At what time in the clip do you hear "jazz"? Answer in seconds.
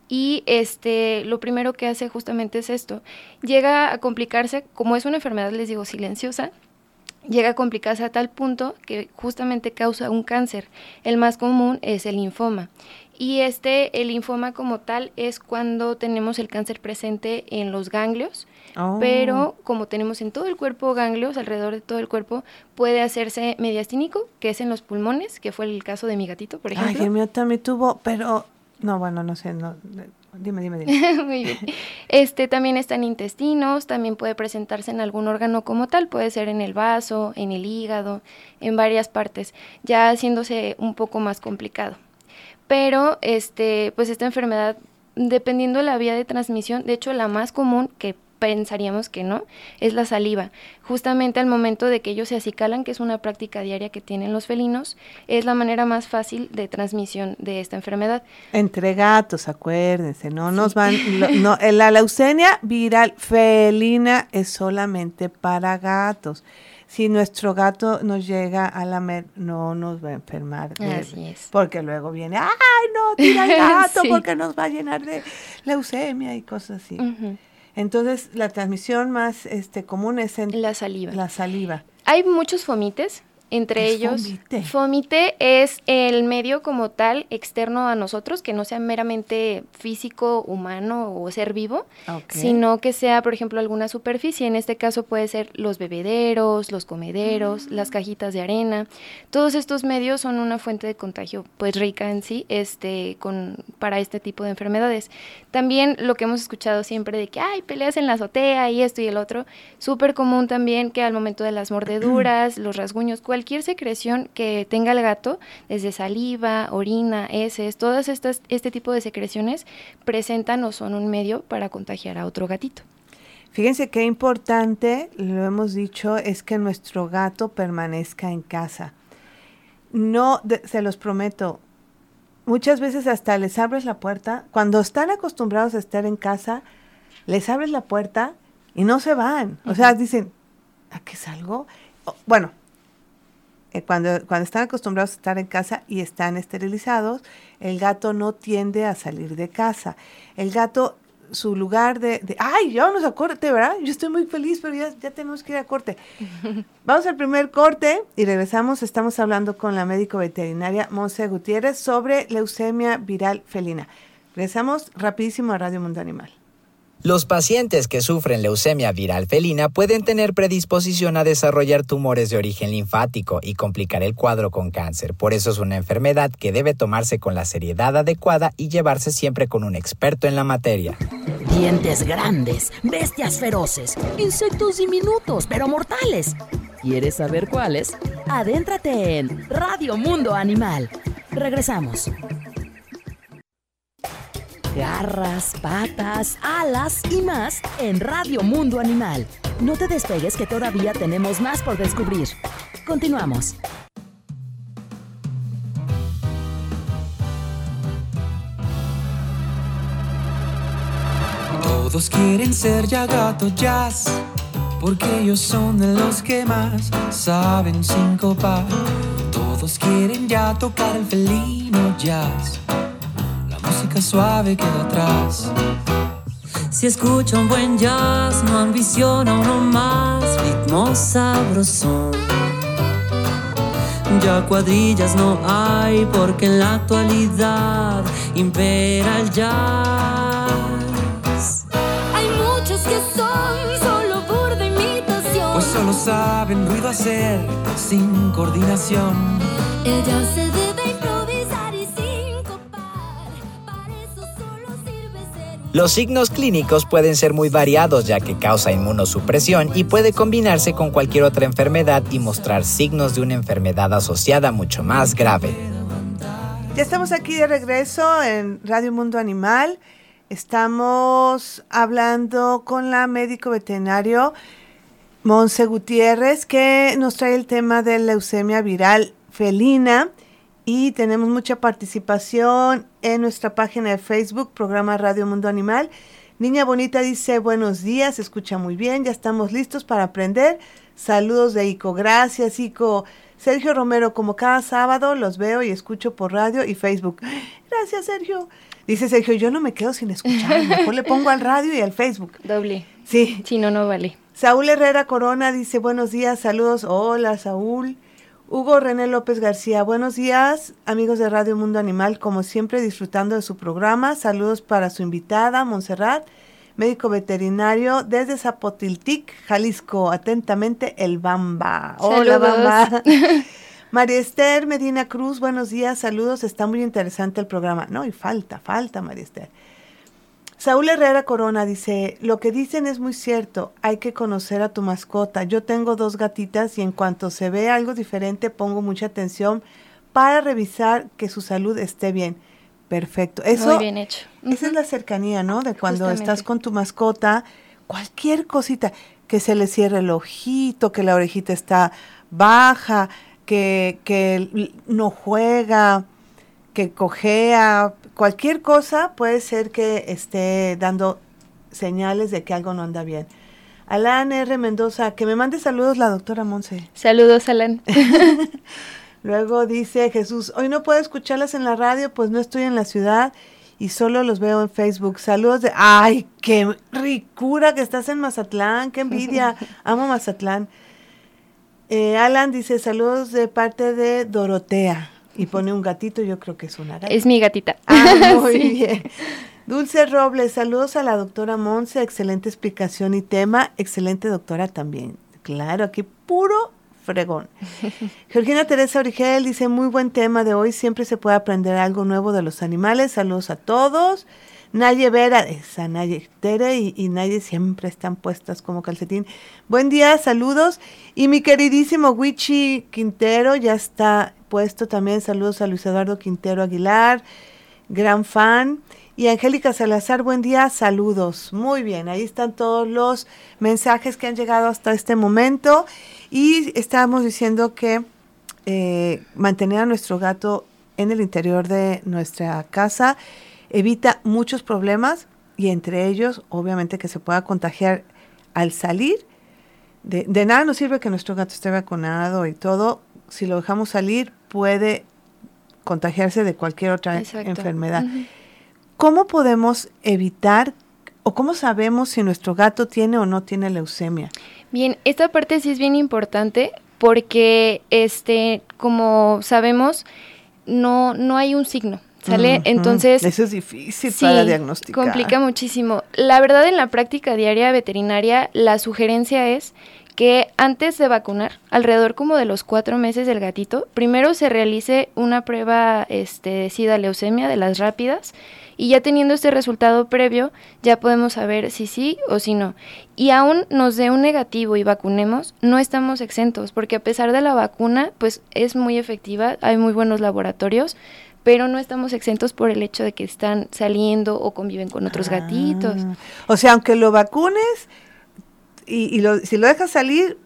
213.55-214.05, 221.97-222.59, 227.77-228.43, 239.29-239.47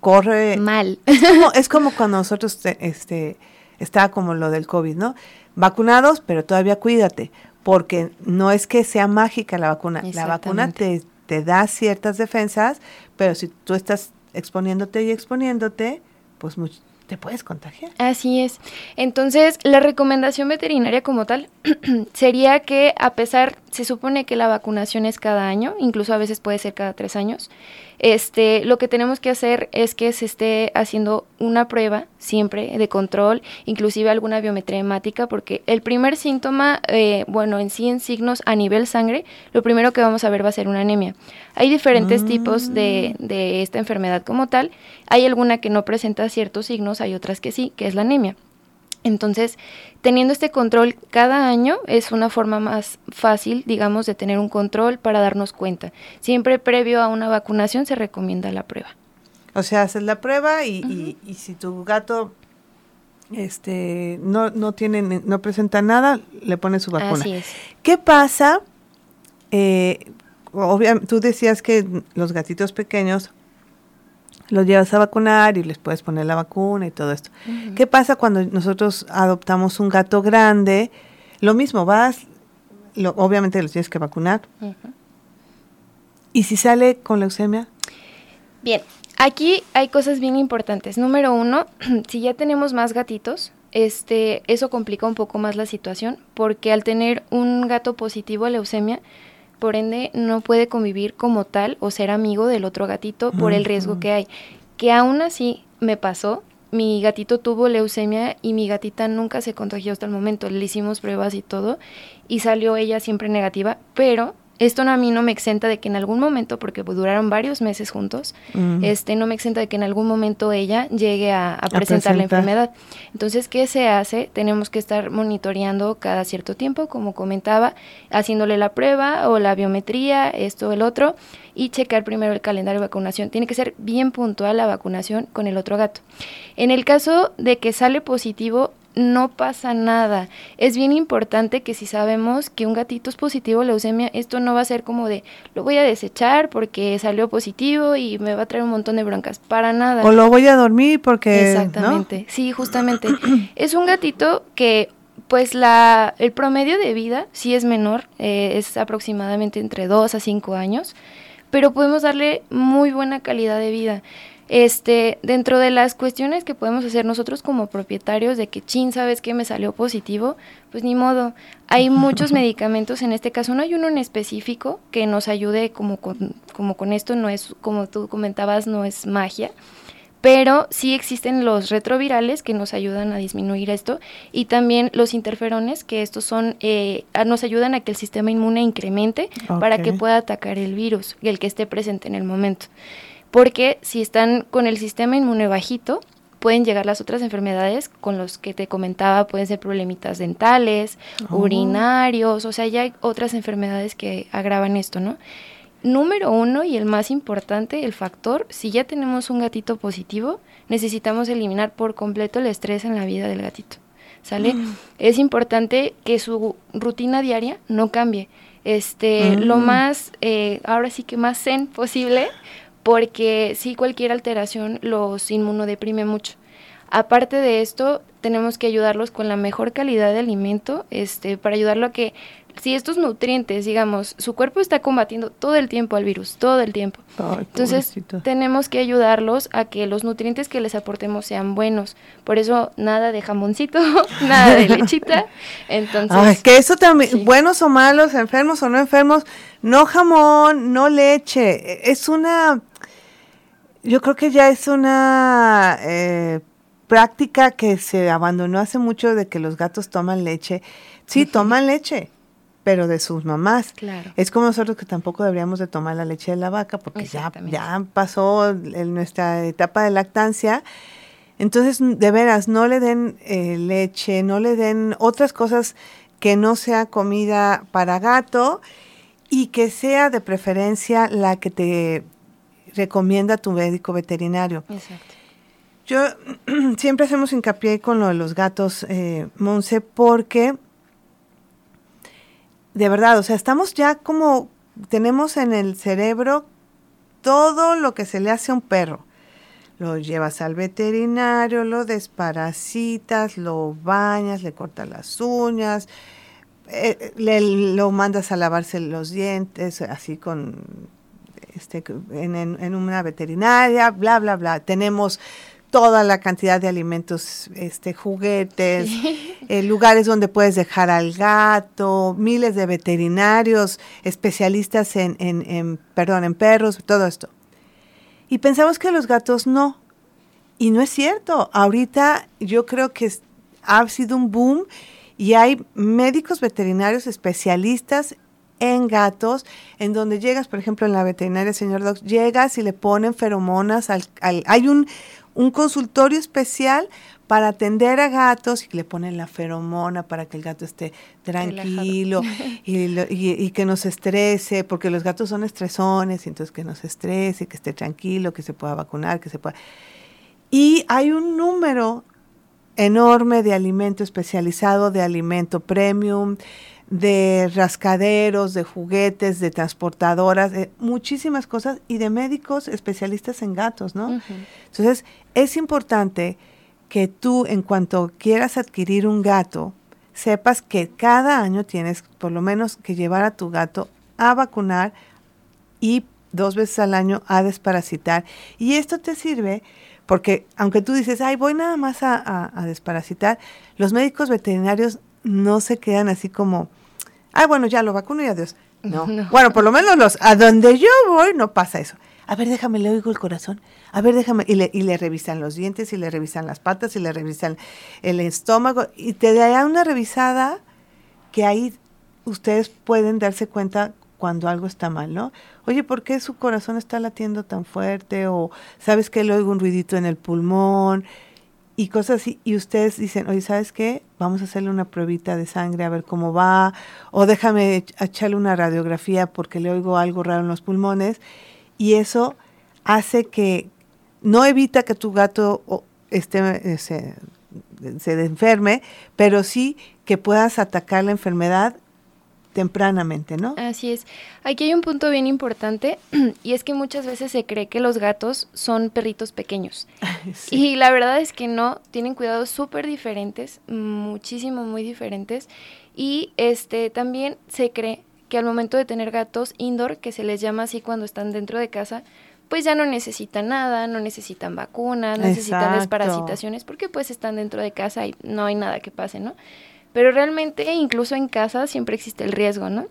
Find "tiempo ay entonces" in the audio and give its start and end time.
236.72-237.92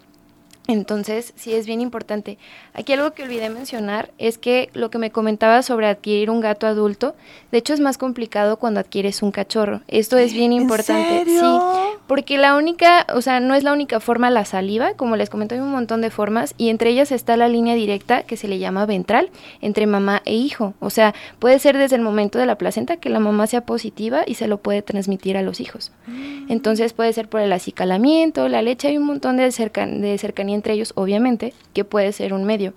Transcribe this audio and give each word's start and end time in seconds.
Entonces, 0.67 1.33
sí 1.35 1.53
es 1.53 1.67
bien 1.67 1.79
importante. 1.79 2.39
Aquí 2.73 2.93
algo 2.93 3.11
que 3.11 3.21
olvidé 3.23 3.49
mencionar 3.51 4.09
es 4.17 4.39
que 4.39 4.69
lo 4.73 4.89
que 4.89 4.97
me 4.97 5.11
comentaba 5.11 5.61
sobre 5.61 5.85
adquirir 5.87 6.31
un 6.31 6.41
gato 6.41 6.65
adulto, 6.65 7.15
de 7.51 7.59
hecho 7.59 7.73
es 7.75 7.79
más 7.79 7.99
complicado 7.99 8.57
cuando 8.57 8.79
adquieres 8.79 9.21
un 9.21 9.29
cachorro. 9.31 9.81
Esto 9.87 10.17
es 10.17 10.33
bien 10.33 10.53
¿En 10.53 10.63
importante. 10.63 11.19
serio? 11.19 11.41
Sí, 11.41 11.97
porque 12.07 12.39
la 12.39 12.55
única, 12.55 13.05
o 13.13 13.21
sea, 13.21 13.39
no 13.39 13.53
es 13.53 13.63
la 13.63 13.73
única 13.73 13.99
forma 13.99 14.31
la 14.31 14.43
saliva, 14.43 14.93
como 14.95 15.15
les 15.15 15.29
comenté, 15.29 15.53
hay 15.55 15.61
un 15.61 15.71
montón 15.71 16.01
de 16.01 16.09
formas 16.09 16.55
y 16.57 16.69
entre 16.69 16.89
ellas 16.89 17.11
está 17.11 17.37
la 17.37 17.47
línea 17.47 17.75
directa 17.75 18.23
que 18.23 18.35
se 18.35 18.47
le 18.47 18.57
llama 18.57 18.87
ventral 18.87 19.29
entre 19.61 19.85
mamá 19.85 20.23
e 20.25 20.33
hijo. 20.33 20.73
O 20.79 20.89
sea, 20.89 21.13
puede 21.37 21.59
ser 21.59 21.77
desde 21.77 21.95
el 21.95 22.01
momento 22.01 22.39
de 22.39 22.47
la 22.47 22.57
placenta 22.57 22.97
que 22.97 23.09
la 23.09 23.19
mamá 23.19 23.45
sea 23.45 23.61
positiva 23.61 24.23
y 24.25 24.33
se 24.33 24.47
lo 24.47 24.57
puede 24.57 24.81
transmitir 24.81 25.37
a 25.37 25.43
los 25.43 25.59
hijos. 25.59 25.91
Entonces 26.49 26.93
puede 26.93 27.13
ser 27.13 27.27
por 27.27 27.41
el 27.41 27.53
acicalamiento, 27.53 28.47
la 28.47 28.61
leche, 28.63 28.87
hay 28.87 28.97
un 28.97 29.05
montón 29.05 29.37
de, 29.37 29.51
cerca- 29.51 29.85
de 29.87 30.17
cercanía 30.17 30.54
entre 30.55 30.73
ellos, 30.73 30.93
obviamente, 30.95 31.53
que 31.73 31.83
puede 31.83 32.11
ser 32.11 32.33
un 32.33 32.45
medio. 32.45 32.73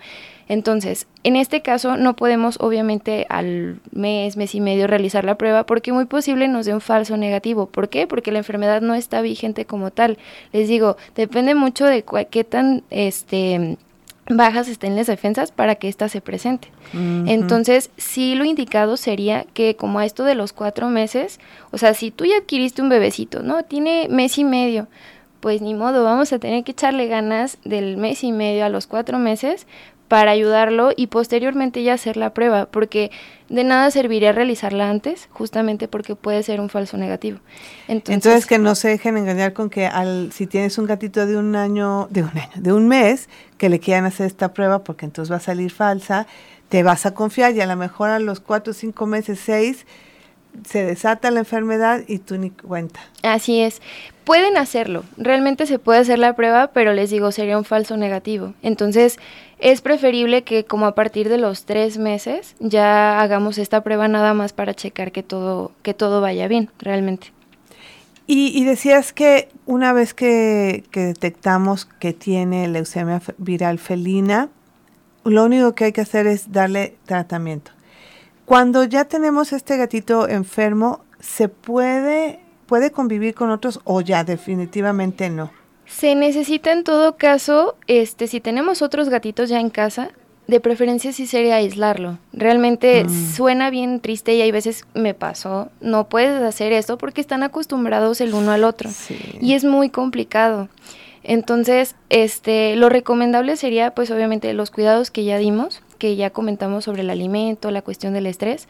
Entonces, 0.49 1.07
en 1.25 1.37
este 1.37 1.61
caso 1.61 1.97
no 1.99 2.17
podemos 2.17 2.57
obviamente 2.61 3.27
al 3.29 3.81
mes, 3.93 4.37
mes 4.37 4.55
y 4.55 4.61
medio 4.61 4.87
realizar 4.87 5.25
la 5.25 5.37
prueba 5.37 5.67
porque 5.67 5.93
muy 5.93 6.07
posible 6.07 6.49
nos 6.49 6.65
dé 6.65 6.73
un 6.73 6.81
falso 6.81 7.17
negativo. 7.19 7.67
¿Por 7.67 7.91
qué? 7.91 8.07
Porque 8.07 8.33
la 8.33 8.39
enfermedad 8.39 8.81
no 8.81 8.95
está 8.95 9.21
vigente 9.21 9.67
como 9.67 9.91
tal. 9.91 10.17
Les 10.53 10.69
digo, 10.69 10.97
depende 11.15 11.55
mucho 11.55 11.85
de 11.85 12.05
qué 12.31 12.45
tan 12.45 12.83
este 12.91 13.77
bajas 14.31 14.69
estén 14.69 14.97
las 14.97 15.07
defensas 15.07 15.53
para 15.53 15.77
que 15.77 15.89
ésta 15.89 16.09
se 16.09 16.21
presente. 16.21 16.69
Entonces, 16.93 17.91
sí 17.97 18.35
lo 18.35 18.45
indicado 18.45 18.97
sería 18.97 19.45
que 19.55 19.77
como 19.77 19.99
a 19.99 20.07
esto 20.07 20.25
de 20.25 20.35
los 20.35 20.53
cuatro 20.53 20.89
meses, 20.89 21.41
o 21.71 21.79
sea, 21.79 21.95
si 21.95 22.11
tú 22.11 22.25
ya 22.25 22.39
adquiriste 22.39 22.83
un 22.83 22.89
bebecito, 22.89 23.43
¿no? 23.43 23.63
Tiene 23.63 24.07
mes 24.11 24.39
y 24.39 24.45
medio, 24.45 24.89
pues 25.41 25.63
ni 25.63 25.75
modo, 25.75 26.05
vamos 26.05 26.33
a 26.33 26.39
tener 26.39 26.65
que 26.65 26.73
echarle 26.73 27.07
ganas 27.07 27.59
del 27.65 27.97
mes 27.97 28.25
y 28.25 28.33
medio 28.33 28.65
a 28.65 28.69
los 28.69 28.87
cuatro 28.87 29.19
meses 29.19 29.67
para 30.09 30.31
ayudarlo 30.31 30.91
y 30.97 31.09
posteriormente 31.09 31.83
ya 31.83 31.93
hacer 31.93 32.17
la 32.17 32.33
prueba, 32.33 32.67
porque 32.67 33.11
de 33.51 33.63
nada 33.63 33.91
serviría 33.91 34.33
realizarla 34.33 34.89
antes, 34.89 35.29
justamente 35.31 35.87
porque 35.87 36.17
puede 36.17 36.43
ser 36.43 36.61
un 36.61 36.71
falso 36.71 36.97
negativo. 36.97 37.39
Entonces, 37.89 38.47
que 38.47 38.59
no 38.59 38.75
se 38.75 38.89
dejen 38.89 39.19
engañar 39.19 39.53
con 39.53 39.69
que 39.69 39.87
al 39.87 40.33
si 40.33 40.47
tienes 40.47 40.79
un 40.79 40.87
gatito 40.87 41.27
de 41.27 41.37
un 41.37 41.55
año, 41.57 42.09
de 42.11 42.23
un 42.23 42.31
año, 42.31 42.51
de 42.57 42.73
un 42.73 42.89
mes, 42.89 43.29
que 43.59 43.69
le 43.69 43.81
quieran 43.81 44.07
hacer 44.07 44.27
esta 44.27 44.53
prueba 44.55 44.83
porque 44.83 45.05
entonces 45.05 45.31
va 45.31 45.37
a 45.37 45.41
salir 45.41 45.71
falsa, 45.71 46.27
te 46.71 46.83
vas 46.83 47.05
a 47.07 47.13
confiar 47.13 47.55
y 47.55 47.61
a 47.61 47.67
lo 47.67 47.77
mejor 47.77 48.09
a 48.09 48.19
los 48.19 48.41
cuatro, 48.41 48.73
cinco 48.73 49.07
meses, 49.07 49.41
seis, 49.45 49.87
se 50.65 50.85
desata 50.85 51.31
la 51.31 51.41
enfermedad 51.41 52.03
y 52.07 52.19
tú 52.19 52.39
ni 52.39 52.51
cuenta. 52.51 53.01
Así 53.23 53.61
es. 53.61 53.81
Pueden 54.25 54.57
hacerlo, 54.57 55.05
realmente 55.17 55.67
se 55.67 55.79
puede 55.79 56.01
hacer 56.01 56.19
la 56.19 56.37
prueba, 56.37 56.69
pero 56.69 56.93
les 56.93 57.11
digo, 57.11 57.33
sería 57.33 57.57
un 57.57 57.65
falso 57.65 57.97
negativo. 57.97 58.53
Entonces, 58.63 59.19
es 59.59 59.81
preferible 59.81 60.43
que 60.43 60.65
como 60.65 60.87
a 60.87 60.95
partir 60.95 61.29
de 61.29 61.39
los 61.39 61.65
tres 61.65 61.99
meses 61.99 62.55
ya 62.61 63.21
hagamos 63.21 63.59
esta 63.59 63.83
prueba 63.83 64.07
nada 64.07 64.35
más 64.35 64.53
para 64.53 64.75
checar 64.75 65.13
que 65.13 65.23
todo, 65.23 65.73
que 65.83 65.95
todo 65.95 66.21
vaya 66.21 66.47
bien, 66.47 66.71
realmente. 66.79 67.33
Y, 68.27 68.49
y 68.49 68.65
decías 68.65 69.15
que 69.15 69.49
una 69.65 69.95
vez 69.95 70.13
que, 70.13 70.85
que 70.91 71.01
detectamos 71.01 71.87
que 71.87 72.13
tiene 72.13 72.69
leucemia 72.69 73.23
viral 73.39 73.79
felina, 73.79 74.51
lo 75.25 75.45
único 75.45 75.75
que 75.75 75.85
hay 75.85 75.93
que 75.93 76.03
hacer 76.03 76.27
es 76.27 76.53
darle 76.53 76.97
tratamiento. 77.07 77.71
Cuando 78.49 78.83
ya 78.85 79.05
tenemos 79.05 79.53
este 79.53 79.77
gatito 79.77 80.27
enfermo, 80.27 81.05
¿se 81.21 81.51
puede, 81.51 82.41
puede 82.65 82.91
convivir 82.91 83.35
con 83.35 83.51
otros 83.51 83.79
o 83.85 84.01
ya 84.01 84.25
definitivamente 84.25 85.29
no? 85.29 85.51
Se 85.85 86.15
necesita 86.15 86.73
en 86.73 86.83
todo 86.83 87.19
caso, 87.19 87.77
este, 87.89 88.27
si 88.27 88.41
tenemos 88.41 88.81
otros 88.81 89.11
gatitos 89.11 89.51
ya 89.51 89.61
en 89.61 89.69
casa, 89.69 90.13
de 90.47 90.61
preferencia 90.61 91.13
sí 91.13 91.27
sería 91.27 91.57
aislarlo. 91.57 92.17
Realmente 92.33 93.05
suena 93.37 93.69
bien 93.69 94.01
triste 94.01 94.35
y 94.35 94.41
hay 94.41 94.51
veces 94.51 94.87
me 94.95 95.13
pasó, 95.13 95.69
no 95.83 96.09
puedes 96.09 96.41
hacer 96.43 96.73
esto 96.73 96.97
porque 96.97 97.21
están 97.21 97.43
acostumbrados 97.43 98.23
el 98.23 98.33
uno 98.33 98.53
al 98.53 98.65
otro. 98.65 98.89
Sí. 98.89 99.19
Y 99.43 99.53
es 99.53 99.65
muy 99.67 99.91
complicado. 99.91 100.71
Entonces, 101.23 101.97
este, 102.09 102.77
lo 102.77 102.89
recomendable 102.89 103.59
sería, 103.59 103.91
pues 103.91 104.11
obviamente, 104.11 104.55
los 104.55 104.71
cuidados 104.71 105.11
que 105.11 105.25
ya 105.25 105.37
dimos, 105.37 105.83
que 105.99 106.17
ya 106.17 106.31
comentamos 106.31 106.85
sobre 106.85 107.03
el 107.03 107.11
alimento, 107.11 107.71
la 107.71 107.83
cuestión 107.83 108.15
del 108.15 108.27
estrés, 108.27 108.69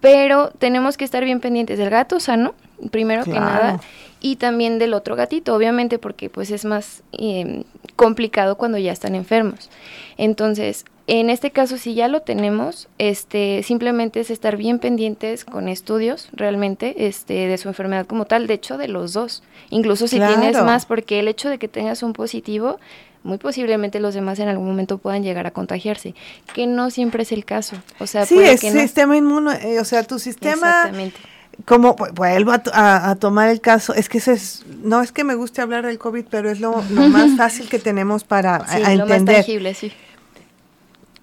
pero 0.00 0.50
tenemos 0.58 0.96
que 0.96 1.04
estar 1.04 1.24
bien 1.24 1.40
pendientes 1.40 1.78
del 1.78 1.90
gato 1.90 2.20
sano, 2.20 2.54
primero 2.90 3.24
que 3.24 3.32
nada, 3.32 3.80
y 4.20 4.36
también 4.36 4.78
del 4.78 4.92
otro 4.94 5.16
gatito, 5.16 5.54
obviamente 5.54 5.98
porque 5.98 6.28
pues 6.28 6.50
es 6.50 6.64
más 6.64 7.02
eh, 7.12 7.64
complicado 7.96 8.56
cuando 8.56 8.78
ya 8.78 8.92
están 8.92 9.14
enfermos. 9.14 9.70
Entonces, 10.16 10.84
en 11.06 11.28
este 11.28 11.50
caso, 11.50 11.76
si 11.76 11.94
ya 11.94 12.08
lo 12.08 12.22
tenemos, 12.22 12.88
este, 12.96 13.62
simplemente 13.62 14.20
es 14.20 14.30
estar 14.30 14.56
bien 14.56 14.78
pendientes 14.78 15.44
con 15.44 15.68
estudios 15.68 16.28
realmente 16.32 17.06
este, 17.06 17.46
de 17.46 17.58
su 17.58 17.68
enfermedad 17.68 18.06
como 18.06 18.24
tal, 18.24 18.46
de 18.46 18.54
hecho 18.54 18.78
de 18.78 18.88
los 18.88 19.12
dos, 19.12 19.42
incluso 19.68 20.08
si 20.08 20.16
tienes 20.16 20.62
más, 20.62 20.86
porque 20.86 21.20
el 21.20 21.28
hecho 21.28 21.50
de 21.50 21.58
que 21.58 21.68
tengas 21.68 22.02
un 22.02 22.14
positivo, 22.14 22.78
muy 23.24 23.38
posiblemente 23.38 23.98
los 23.98 24.14
demás 24.14 24.38
en 24.38 24.48
algún 24.48 24.66
momento 24.68 24.98
puedan 24.98 25.22
llegar 25.24 25.46
a 25.46 25.50
contagiarse, 25.50 26.14
que 26.54 26.66
no 26.68 26.90
siempre 26.90 27.24
es 27.24 27.32
el 27.32 27.44
caso. 27.44 27.76
O 27.98 28.06
sea, 28.06 28.24
Sí, 28.26 28.34
puede 28.36 28.52
es 28.52 28.60
que 28.60 28.70
no. 28.70 28.80
sistema 28.80 29.16
inmune, 29.16 29.54
eh, 29.62 29.80
o 29.80 29.84
sea, 29.84 30.04
tu 30.04 30.18
sistema, 30.20 30.52
Exactamente. 30.68 31.18
como 31.64 31.96
vu- 31.96 32.12
vuelvo 32.14 32.52
a, 32.52 32.62
a- 32.72 33.10
a 33.10 33.14
tomar 33.16 33.48
el 33.48 33.60
caso, 33.60 33.94
es 33.94 34.08
que 34.08 34.18
ese 34.18 34.34
es, 34.34 34.64
no 34.82 35.00
es 35.02 35.10
que 35.10 35.24
me 35.24 35.34
guste 35.34 35.60
hablar 35.62 35.84
del 35.86 35.98
COVID, 35.98 36.26
pero 36.30 36.50
es 36.50 36.60
lo, 36.60 36.82
lo 36.90 37.08
más 37.08 37.36
fácil 37.36 37.68
que 37.68 37.78
tenemos 37.78 38.22
para 38.24 38.60
Sí, 38.68 38.76
a 38.82 38.90
lo 38.94 39.06
más 39.06 39.10
entender. 39.18 39.36
tangible, 39.36 39.74
sí. 39.74 39.92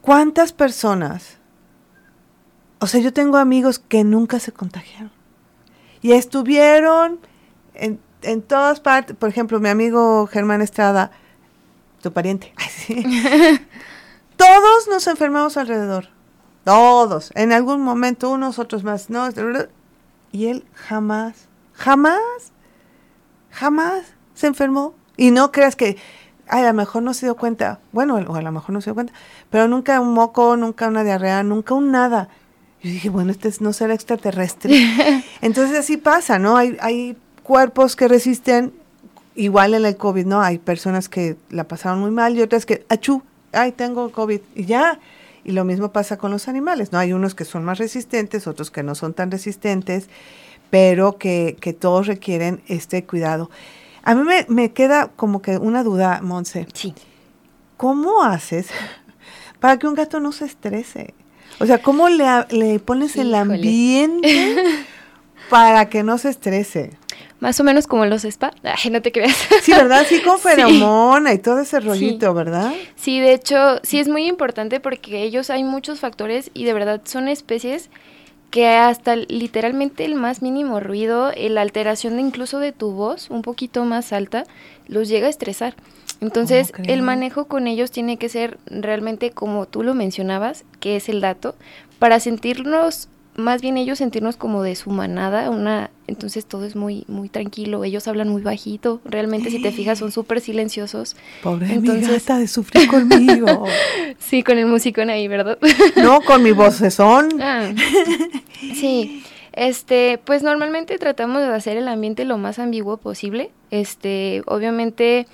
¿Cuántas 0.01 0.51
personas? 0.53 1.37
O 2.79 2.87
sea, 2.87 2.99
yo 2.99 3.13
tengo 3.13 3.37
amigos 3.37 3.77
que 3.79 4.03
nunca 4.03 4.39
se 4.39 4.51
contagiaron. 4.51 5.11
Y 6.01 6.13
estuvieron 6.13 7.19
en, 7.75 7.99
en 8.23 8.41
todas 8.41 8.79
partes. 8.79 9.15
Por 9.15 9.29
ejemplo, 9.29 9.59
mi 9.59 9.69
amigo 9.69 10.25
Germán 10.25 10.61
Estrada, 10.63 11.11
tu 12.01 12.11
pariente. 12.13 12.53
Sí. 12.69 13.03
Todos 14.35 14.87
nos 14.89 15.05
enfermamos 15.07 15.57
alrededor. 15.57 16.07
Todos. 16.63 17.31
En 17.35 17.51
algún 17.53 17.81
momento, 17.81 18.29
unos, 18.31 18.59
otros 18.59 18.83
más. 18.83 19.09
No, 19.09 19.27
y 20.31 20.47
él 20.47 20.63
jamás, 20.73 21.47
jamás, 21.73 22.19
jamás 23.51 24.03
se 24.33 24.47
enfermó. 24.47 24.95
Y 25.17 25.31
no 25.31 25.51
creas 25.51 25.75
que, 25.75 25.97
ay, 26.47 26.63
a 26.63 26.67
lo 26.67 26.73
mejor 26.73 27.03
no 27.03 27.13
se 27.13 27.25
dio 27.27 27.35
cuenta. 27.35 27.79
Bueno, 27.91 28.15
o 28.15 28.35
a 28.35 28.41
lo 28.41 28.51
mejor 28.51 28.71
no 28.71 28.81
se 28.81 28.85
dio 28.89 28.95
cuenta. 28.95 29.13
Pero 29.49 29.67
nunca 29.67 29.99
un 29.99 30.13
moco, 30.13 30.57
nunca 30.57 30.87
una 30.87 31.03
diarrea, 31.03 31.43
nunca 31.43 31.73
un 31.75 31.91
nada. 31.91 32.29
Yo 32.81 32.89
dije, 32.89 33.09
bueno, 33.09 33.31
este 33.31 33.47
es- 33.49 33.61
no 33.61 33.73
será 33.73 33.93
extraterrestre. 33.93 35.23
Entonces 35.41 35.77
así 35.77 35.97
pasa, 35.97 36.39
¿no? 36.39 36.57
Hay, 36.57 36.77
hay 36.81 37.15
cuerpos 37.43 37.95
que 37.95 38.07
resisten, 38.07 38.73
igual 39.41 39.73
en 39.73 39.85
el 39.85 39.97
COVID, 39.97 40.25
¿no? 40.25 40.41
Hay 40.41 40.59
personas 40.59 41.09
que 41.09 41.35
la 41.49 41.65
pasaron 41.65 41.99
muy 41.99 42.11
mal 42.11 42.35
y 42.37 42.41
otras 42.41 42.65
que, 42.65 42.85
achú, 42.89 43.23
ay, 43.51 43.71
tengo 43.71 44.11
COVID, 44.11 44.39
y 44.55 44.65
ya. 44.65 44.99
Y 45.43 45.53
lo 45.53 45.65
mismo 45.65 45.91
pasa 45.91 46.17
con 46.17 46.31
los 46.31 46.47
animales, 46.47 46.91
¿no? 46.91 46.99
Hay 46.99 47.13
unos 47.13 47.33
que 47.33 47.45
son 47.45 47.63
más 47.63 47.79
resistentes, 47.79 48.45
otros 48.45 48.69
que 48.69 48.83
no 48.83 48.93
son 48.93 49.13
tan 49.13 49.31
resistentes, 49.31 50.07
pero 50.69 51.17
que, 51.17 51.57
que 51.59 51.73
todos 51.73 52.07
requieren 52.07 52.61
este 52.67 53.03
cuidado. 53.03 53.49
A 54.03 54.13
mí 54.13 54.23
me, 54.23 54.45
me 54.49 54.71
queda 54.71 55.07
como 55.15 55.41
que 55.41 55.57
una 55.57 55.83
duda, 55.83 56.21
Monse. 56.21 56.67
Sí. 56.73 56.93
¿Cómo 57.77 58.23
haces 58.23 58.67
para 59.59 59.77
que 59.77 59.87
un 59.87 59.95
gato 59.95 60.19
no 60.19 60.31
se 60.31 60.45
estrese? 60.45 61.15
O 61.59 61.65
sea, 61.65 61.81
¿cómo 61.81 62.09
le, 62.09 62.25
le 62.51 62.79
pones 62.79 63.15
el 63.17 63.33
ambiente 63.33 64.55
para 65.51 65.89
que 65.89 66.01
no 66.01 66.17
se 66.17 66.29
estrese? 66.29 66.91
Más 67.41 67.59
o 67.59 67.65
menos 67.65 67.85
como 67.85 68.05
los 68.05 68.23
spa. 68.23 68.53
Ay, 68.63 68.89
no 68.89 69.01
te 69.01 69.11
creas. 69.11 69.35
Sí, 69.61 69.73
¿verdad? 69.73 70.05
Sí, 70.07 70.21
con 70.21 70.37
Sí. 70.39 70.43
feromona 70.47 71.33
y 71.33 71.39
todo 71.39 71.59
ese 71.59 71.81
rollito, 71.81 72.33
¿verdad? 72.33 72.71
Sí, 72.95 73.19
de 73.19 73.33
hecho, 73.33 73.79
sí 73.83 73.99
es 73.99 74.07
muy 74.07 74.27
importante 74.27 74.79
porque 74.79 75.23
ellos 75.23 75.49
hay 75.49 75.65
muchos 75.65 75.99
factores 75.99 76.51
y 76.53 76.63
de 76.63 76.73
verdad 76.73 77.01
son 77.03 77.27
especies 77.27 77.89
que 78.49 78.67
hasta 78.67 79.15
literalmente 79.17 80.05
el 80.05 80.15
más 80.15 80.41
mínimo 80.41 80.79
ruido, 80.79 81.31
la 81.37 81.61
alteración 81.61 82.15
de 82.15 82.21
incluso 82.21 82.59
de 82.59 82.71
tu 82.71 82.91
voz, 82.91 83.29
un 83.29 83.41
poquito 83.41 83.83
más 83.83 84.13
alta, 84.13 84.45
los 84.87 85.09
llega 85.09 85.27
a 85.27 85.29
estresar. 85.29 85.75
Entonces, 86.21 86.71
¿Cómo 86.71 86.87
el 86.87 87.01
manejo 87.01 87.45
con 87.45 87.67
ellos 87.67 87.91
tiene 87.91 88.17
que 88.17 88.29
ser 88.29 88.57
realmente 88.67 89.31
como 89.31 89.65
tú 89.67 89.83
lo 89.83 89.95
mencionabas, 89.95 90.63
que 90.79 90.95
es 90.97 91.09
el 91.09 91.19
dato, 91.21 91.55
para 91.97 92.19
sentirnos, 92.19 93.07
más 93.35 93.61
bien 93.61 93.77
ellos 93.77 93.97
sentirnos 93.97 94.35
como 94.35 94.61
de 94.61 94.75
su 94.75 94.89
manada, 94.89 95.49
una, 95.49 95.89
entonces 96.07 96.45
todo 96.45 96.65
es 96.65 96.75
muy, 96.75 97.05
muy 97.07 97.29
tranquilo, 97.29 97.83
ellos 97.83 98.07
hablan 98.07 98.29
muy 98.29 98.41
bajito, 98.41 98.99
realmente 99.05 99.49
si 99.49 99.61
te 99.61 99.71
fijas 99.71 99.99
son 99.99 100.11
súper 100.11 100.41
silenciosos. 100.41 101.15
Pobre 101.41 101.67
mi 101.67 101.73
Entonces- 101.75 102.09
gata 102.25 102.39
de 102.39 102.47
sufrir 102.47 102.87
conmigo. 102.87 103.65
Sí, 104.19 104.43
con 104.43 104.57
el 104.57 104.65
musicón 104.67 105.09
ahí, 105.09 105.27
¿verdad? 105.27 105.57
no, 105.97 106.21
con 106.21 106.43
mi 106.43 106.51
vocesón. 106.51 107.41
Ah, 107.41 107.71
sí, 108.75 109.23
este, 109.53 110.19
pues 110.23 110.43
normalmente 110.43 110.97
tratamos 110.97 111.41
de 111.41 111.47
hacer 111.47 111.77
el 111.77 111.87
ambiente 111.87 112.23
lo 112.25 112.37
más 112.37 112.59
ambiguo 112.59 112.97
posible. 112.97 113.51
Este, 113.71 114.43
obviamente, 114.45 115.27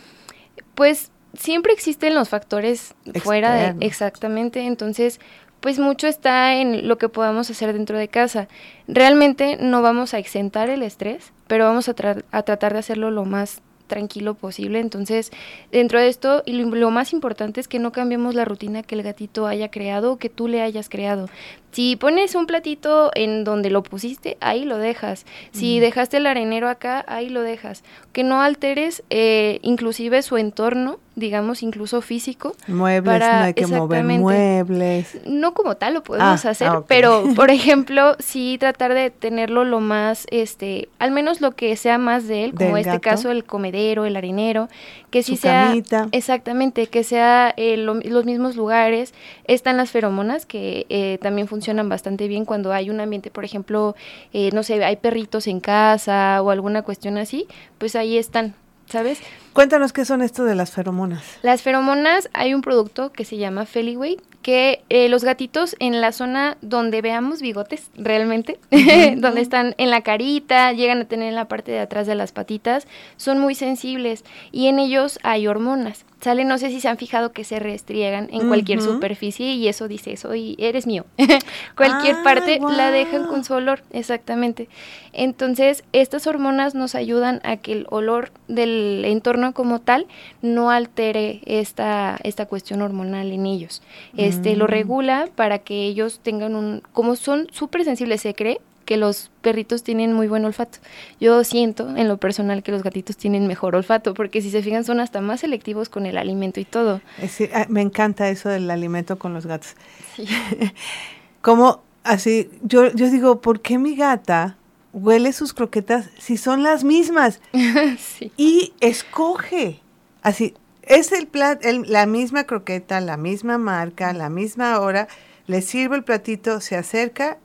pues 0.74 1.12
siempre 1.38 1.74
existen 1.74 2.16
los 2.16 2.30
factores 2.30 2.96
fuera 3.24 3.54
de 3.74 3.86
exactamente, 3.86 4.62
entonces 4.62 5.20
pues 5.68 5.80
mucho 5.80 6.08
está 6.08 6.56
en 6.56 6.88
lo 6.88 6.98
que 6.98 7.10
podamos 7.10 7.50
hacer 7.50 7.74
dentro 7.74 7.98
de 7.98 8.08
casa. 8.08 8.48
Realmente 8.88 9.58
no 9.60 9.82
vamos 9.82 10.14
a 10.14 10.18
exentar 10.18 10.70
el 10.70 10.82
estrés, 10.82 11.34
pero 11.48 11.66
vamos 11.66 11.90
a, 11.90 11.94
tra- 11.94 12.24
a 12.32 12.44
tratar 12.44 12.72
de 12.72 12.80
hacerlo 12.80 13.12
lo 13.12 13.26
más 13.26 13.62
tranquilo 13.88 14.34
posible. 14.34 14.80
Entonces, 14.80 15.30
dentro 15.70 16.00
de 16.00 16.08
esto, 16.08 16.42
y 16.46 16.54
lo 16.54 16.90
más 16.90 17.12
importante 17.12 17.60
es 17.60 17.68
que 17.68 17.80
no 17.80 17.92
cambiemos 17.92 18.34
la 18.34 18.46
rutina 18.46 18.82
que 18.82 18.96
el 18.96 19.04
gatito 19.04 19.46
haya 19.46 19.70
creado 19.70 20.14
o 20.14 20.18
que 20.18 20.30
tú 20.30 20.48
le 20.48 20.62
hayas 20.62 20.88
creado. 20.88 21.28
Si 21.72 21.96
pones 21.96 22.34
un 22.34 22.48
platito 22.48 23.12
en 23.14 23.44
donde 23.44 23.70
lo 23.70 23.84
pusiste, 23.84 24.38
ahí 24.42 24.66
lo 24.66 24.78
dejas. 24.78 25.26
Si 25.52 25.80
dejaste 25.80 26.18
el 26.18 26.26
arenero 26.26 26.70
acá, 26.70 27.06
ahí 27.08 27.30
lo 27.30 27.42
dejas. 27.44 27.84
Que 28.14 28.24
no 28.24 28.42
alteres 28.42 29.04
eh, 29.12 29.60
inclusive 29.62 30.24
su 30.24 30.38
entorno, 30.38 30.98
digamos, 31.16 31.62
incluso 31.62 32.02
físico. 32.02 32.56
Muebles, 32.68 33.20
para- 33.20 33.40
no 33.40 33.46
hay 33.46 33.54
que 33.54 33.68
mover 33.68 34.04
muebles. 34.04 35.20
No 35.28 35.54
como 35.54 35.76
tal 35.78 35.94
lo 35.94 36.04
podemos 36.04 36.46
Ah, 36.46 36.50
hacer, 36.50 36.68
ah, 36.70 36.84
pero 36.88 37.24
por 37.36 37.52
ejemplo, 37.52 38.16
sí 38.18 38.58
tratar 38.60 38.94
de 38.96 39.12
tenerlo 39.12 39.64
lo 39.64 39.80
más, 39.80 40.26
este, 40.32 40.90
al 40.98 41.12
menos 41.12 41.42
lo 41.42 41.52
que 41.52 41.76
sea 41.76 41.98
más 42.00 42.28
de 42.28 42.44
él, 42.46 42.54
como 42.56 42.70
Del 42.70 42.78
este 42.80 42.90
gato. 42.92 43.02
caso 43.02 43.30
el 43.32 43.44
comedero, 43.44 44.06
el 44.06 44.16
harinero, 44.16 44.68
que 45.12 45.22
sí 45.22 45.36
Su 45.36 45.44
sea, 45.44 45.66
camita. 45.68 46.08
exactamente, 46.12 46.88
que 46.88 47.04
sea 47.04 47.54
eh, 47.56 47.78
lo- 47.78 47.96
los 47.96 48.26
mismos 48.26 48.56
lugares. 48.56 49.14
Están 49.46 49.78
las 49.78 49.92
feromonas 49.92 50.46
que 50.48 50.86
eh, 50.90 51.20
también 51.22 51.48
funcionan 51.48 51.67
bastante 51.90 52.28
bien 52.28 52.46
cuando 52.46 52.74
hay 52.74 52.90
un 52.90 53.00
ambiente, 53.00 53.32
por 53.32 53.46
ejemplo, 53.46 53.96
eh, 54.34 54.50
no 54.54 54.64
sé, 54.64 54.84
hay 54.84 54.96
perritos 54.98 55.48
en 55.48 55.60
casa 55.60 56.42
o 56.42 56.50
alguna 56.50 56.82
cuestión 56.82 57.18
así, 57.18 57.48
pues 57.78 57.96
ahí 57.96 58.18
están, 58.18 58.56
¿sabes? 58.88 59.20
Cuéntanos 59.54 59.94
qué 59.94 60.06
son 60.06 60.22
esto 60.22 60.46
de 60.46 60.56
las 60.56 60.72
feromonas. 60.72 61.24
Las 61.42 61.62
feromonas, 61.62 62.30
hay 62.34 62.54
un 62.54 62.62
producto 62.62 63.12
que 63.12 63.26
se 63.26 63.38
llama 63.38 63.66
Feliway, 63.66 64.18
que 64.42 64.84
eh, 64.90 65.10
los 65.10 65.24
gatitos 65.24 65.76
en 65.80 66.00
la 66.00 66.12
zona 66.12 66.58
donde 66.62 67.02
veamos 67.02 67.42
bigotes, 67.42 67.90
realmente, 67.98 68.60
donde 69.18 69.42
están 69.42 69.76
en 69.78 69.90
la 69.90 70.02
carita, 70.02 70.72
llegan 70.72 71.02
a 71.02 71.06
tener 71.06 71.30
en 71.30 71.36
la 71.36 71.48
parte 71.48 71.72
de 71.72 71.80
atrás 71.80 72.08
de 72.08 72.16
las 72.16 72.32
patitas, 72.32 72.88
son 73.18 73.40
muy 73.40 73.56
sensibles 73.56 74.24
y 74.52 74.68
en 74.68 74.80
ellos 74.80 75.20
hay 75.24 75.48
hormonas. 75.48 76.06
Sale, 76.20 76.46
no 76.46 76.58
sé 76.58 76.70
si 76.72 76.82
se 76.82 76.88
han 76.88 76.98
fijado 76.98 77.32
que 77.32 77.44
se 77.44 77.60
restriegan 77.60 78.30
en 78.32 78.48
cualquier 78.48 78.82
superficie 78.82 79.54
y 79.54 79.68
eso 79.68 79.88
dice, 79.88 80.18
soy, 80.18 80.56
eres 80.58 80.88
mío. 80.88 81.06
cualquier 81.78 82.16
Ah, 82.16 82.24
parte 82.24 82.60
la 82.76 82.90
dejan 82.90 83.26
con 83.28 83.44
su 83.44 83.54
olor, 83.54 83.82
exactamente. 83.92 84.68
Entonces, 85.14 85.84
estas 85.94 86.26
hormonas 86.26 86.74
nos 86.74 86.96
ayudan 86.96 87.40
a 87.44 87.58
que 87.58 87.74
el 87.74 87.86
olor 87.90 88.32
del 88.48 89.04
entorno 89.06 89.54
como 89.54 89.80
tal 89.80 90.08
no 90.42 90.72
altere 90.72 91.42
esta, 91.46 92.18
esta 92.24 92.48
cuestión 92.48 92.82
hormonal 92.82 93.32
en 93.32 93.46
ellos. 93.46 93.84
Este 94.18 94.56
Mm. 94.56 94.60
lo 94.60 94.68
regula 94.68 95.30
para 95.36 95.60
que 95.60 95.86
ellos 95.86 96.20
tengan 96.24 96.56
un, 96.56 96.82
como 96.94 97.16
son 97.16 97.48
súper 97.52 97.84
sensibles, 97.84 98.22
se 98.22 98.34
cree 98.34 98.60
que 98.88 98.96
los 98.98 99.30
perritos 99.42 99.84
tienen 99.84 100.14
muy 100.14 100.28
buen 100.30 100.46
olfato. 100.46 100.80
Yo 101.20 101.44
siento 101.44 101.96
en 101.98 102.08
lo 102.08 102.16
personal 102.18 102.64
que 102.64 102.72
los 102.72 102.84
gatitos 102.84 103.18
tienen 103.18 103.46
mejor 103.46 103.76
olfato, 103.76 104.14
porque 104.14 104.42
si 104.42 104.50
se 104.50 104.64
fijan 104.64 104.86
son 104.86 105.02
hasta 105.02 105.20
más 105.20 105.42
selectivos 105.42 105.90
con 105.90 106.06
el 106.06 106.18
alimento 106.18 106.62
y 106.62 106.66
todo. 106.66 107.02
Decir, 107.22 107.52
ah, 107.54 107.66
me 107.68 107.82
encanta 107.82 108.30
eso 108.30 108.48
del 108.48 108.72
alimento 108.72 109.20
con 109.20 109.34
los 109.34 109.46
gatos. 109.46 109.76
Como 111.42 111.82
así, 112.04 112.50
yo, 112.64 112.92
yo 112.94 113.10
digo, 113.10 113.42
¿por 113.42 113.62
qué 113.62 113.78
mi 113.78 113.96
gata 113.96 114.58
huele 114.94 115.34
sus 115.34 115.54
croquetas 115.54 116.10
si 116.18 116.38
son 116.38 116.64
las 116.64 116.84
mismas? 116.84 117.42
sí. 118.00 118.32
Y 118.38 118.74
escoge. 118.80 119.82
Así, 120.22 120.54
es 120.84 121.12
el 121.12 121.28
plat, 121.28 121.64
el- 121.66 121.92
la 121.92 122.06
misma 122.06 122.46
croqueta, 122.46 123.02
la 123.02 123.18
misma 123.18 123.58
marca, 123.58 124.14
la 124.14 124.30
misma 124.30 124.80
hora. 124.80 125.08
Le 125.46 125.62
sirve 125.62 125.96
el 125.98 126.04
platito, 126.04 126.60
se 126.62 126.76
acerca, 126.78 127.38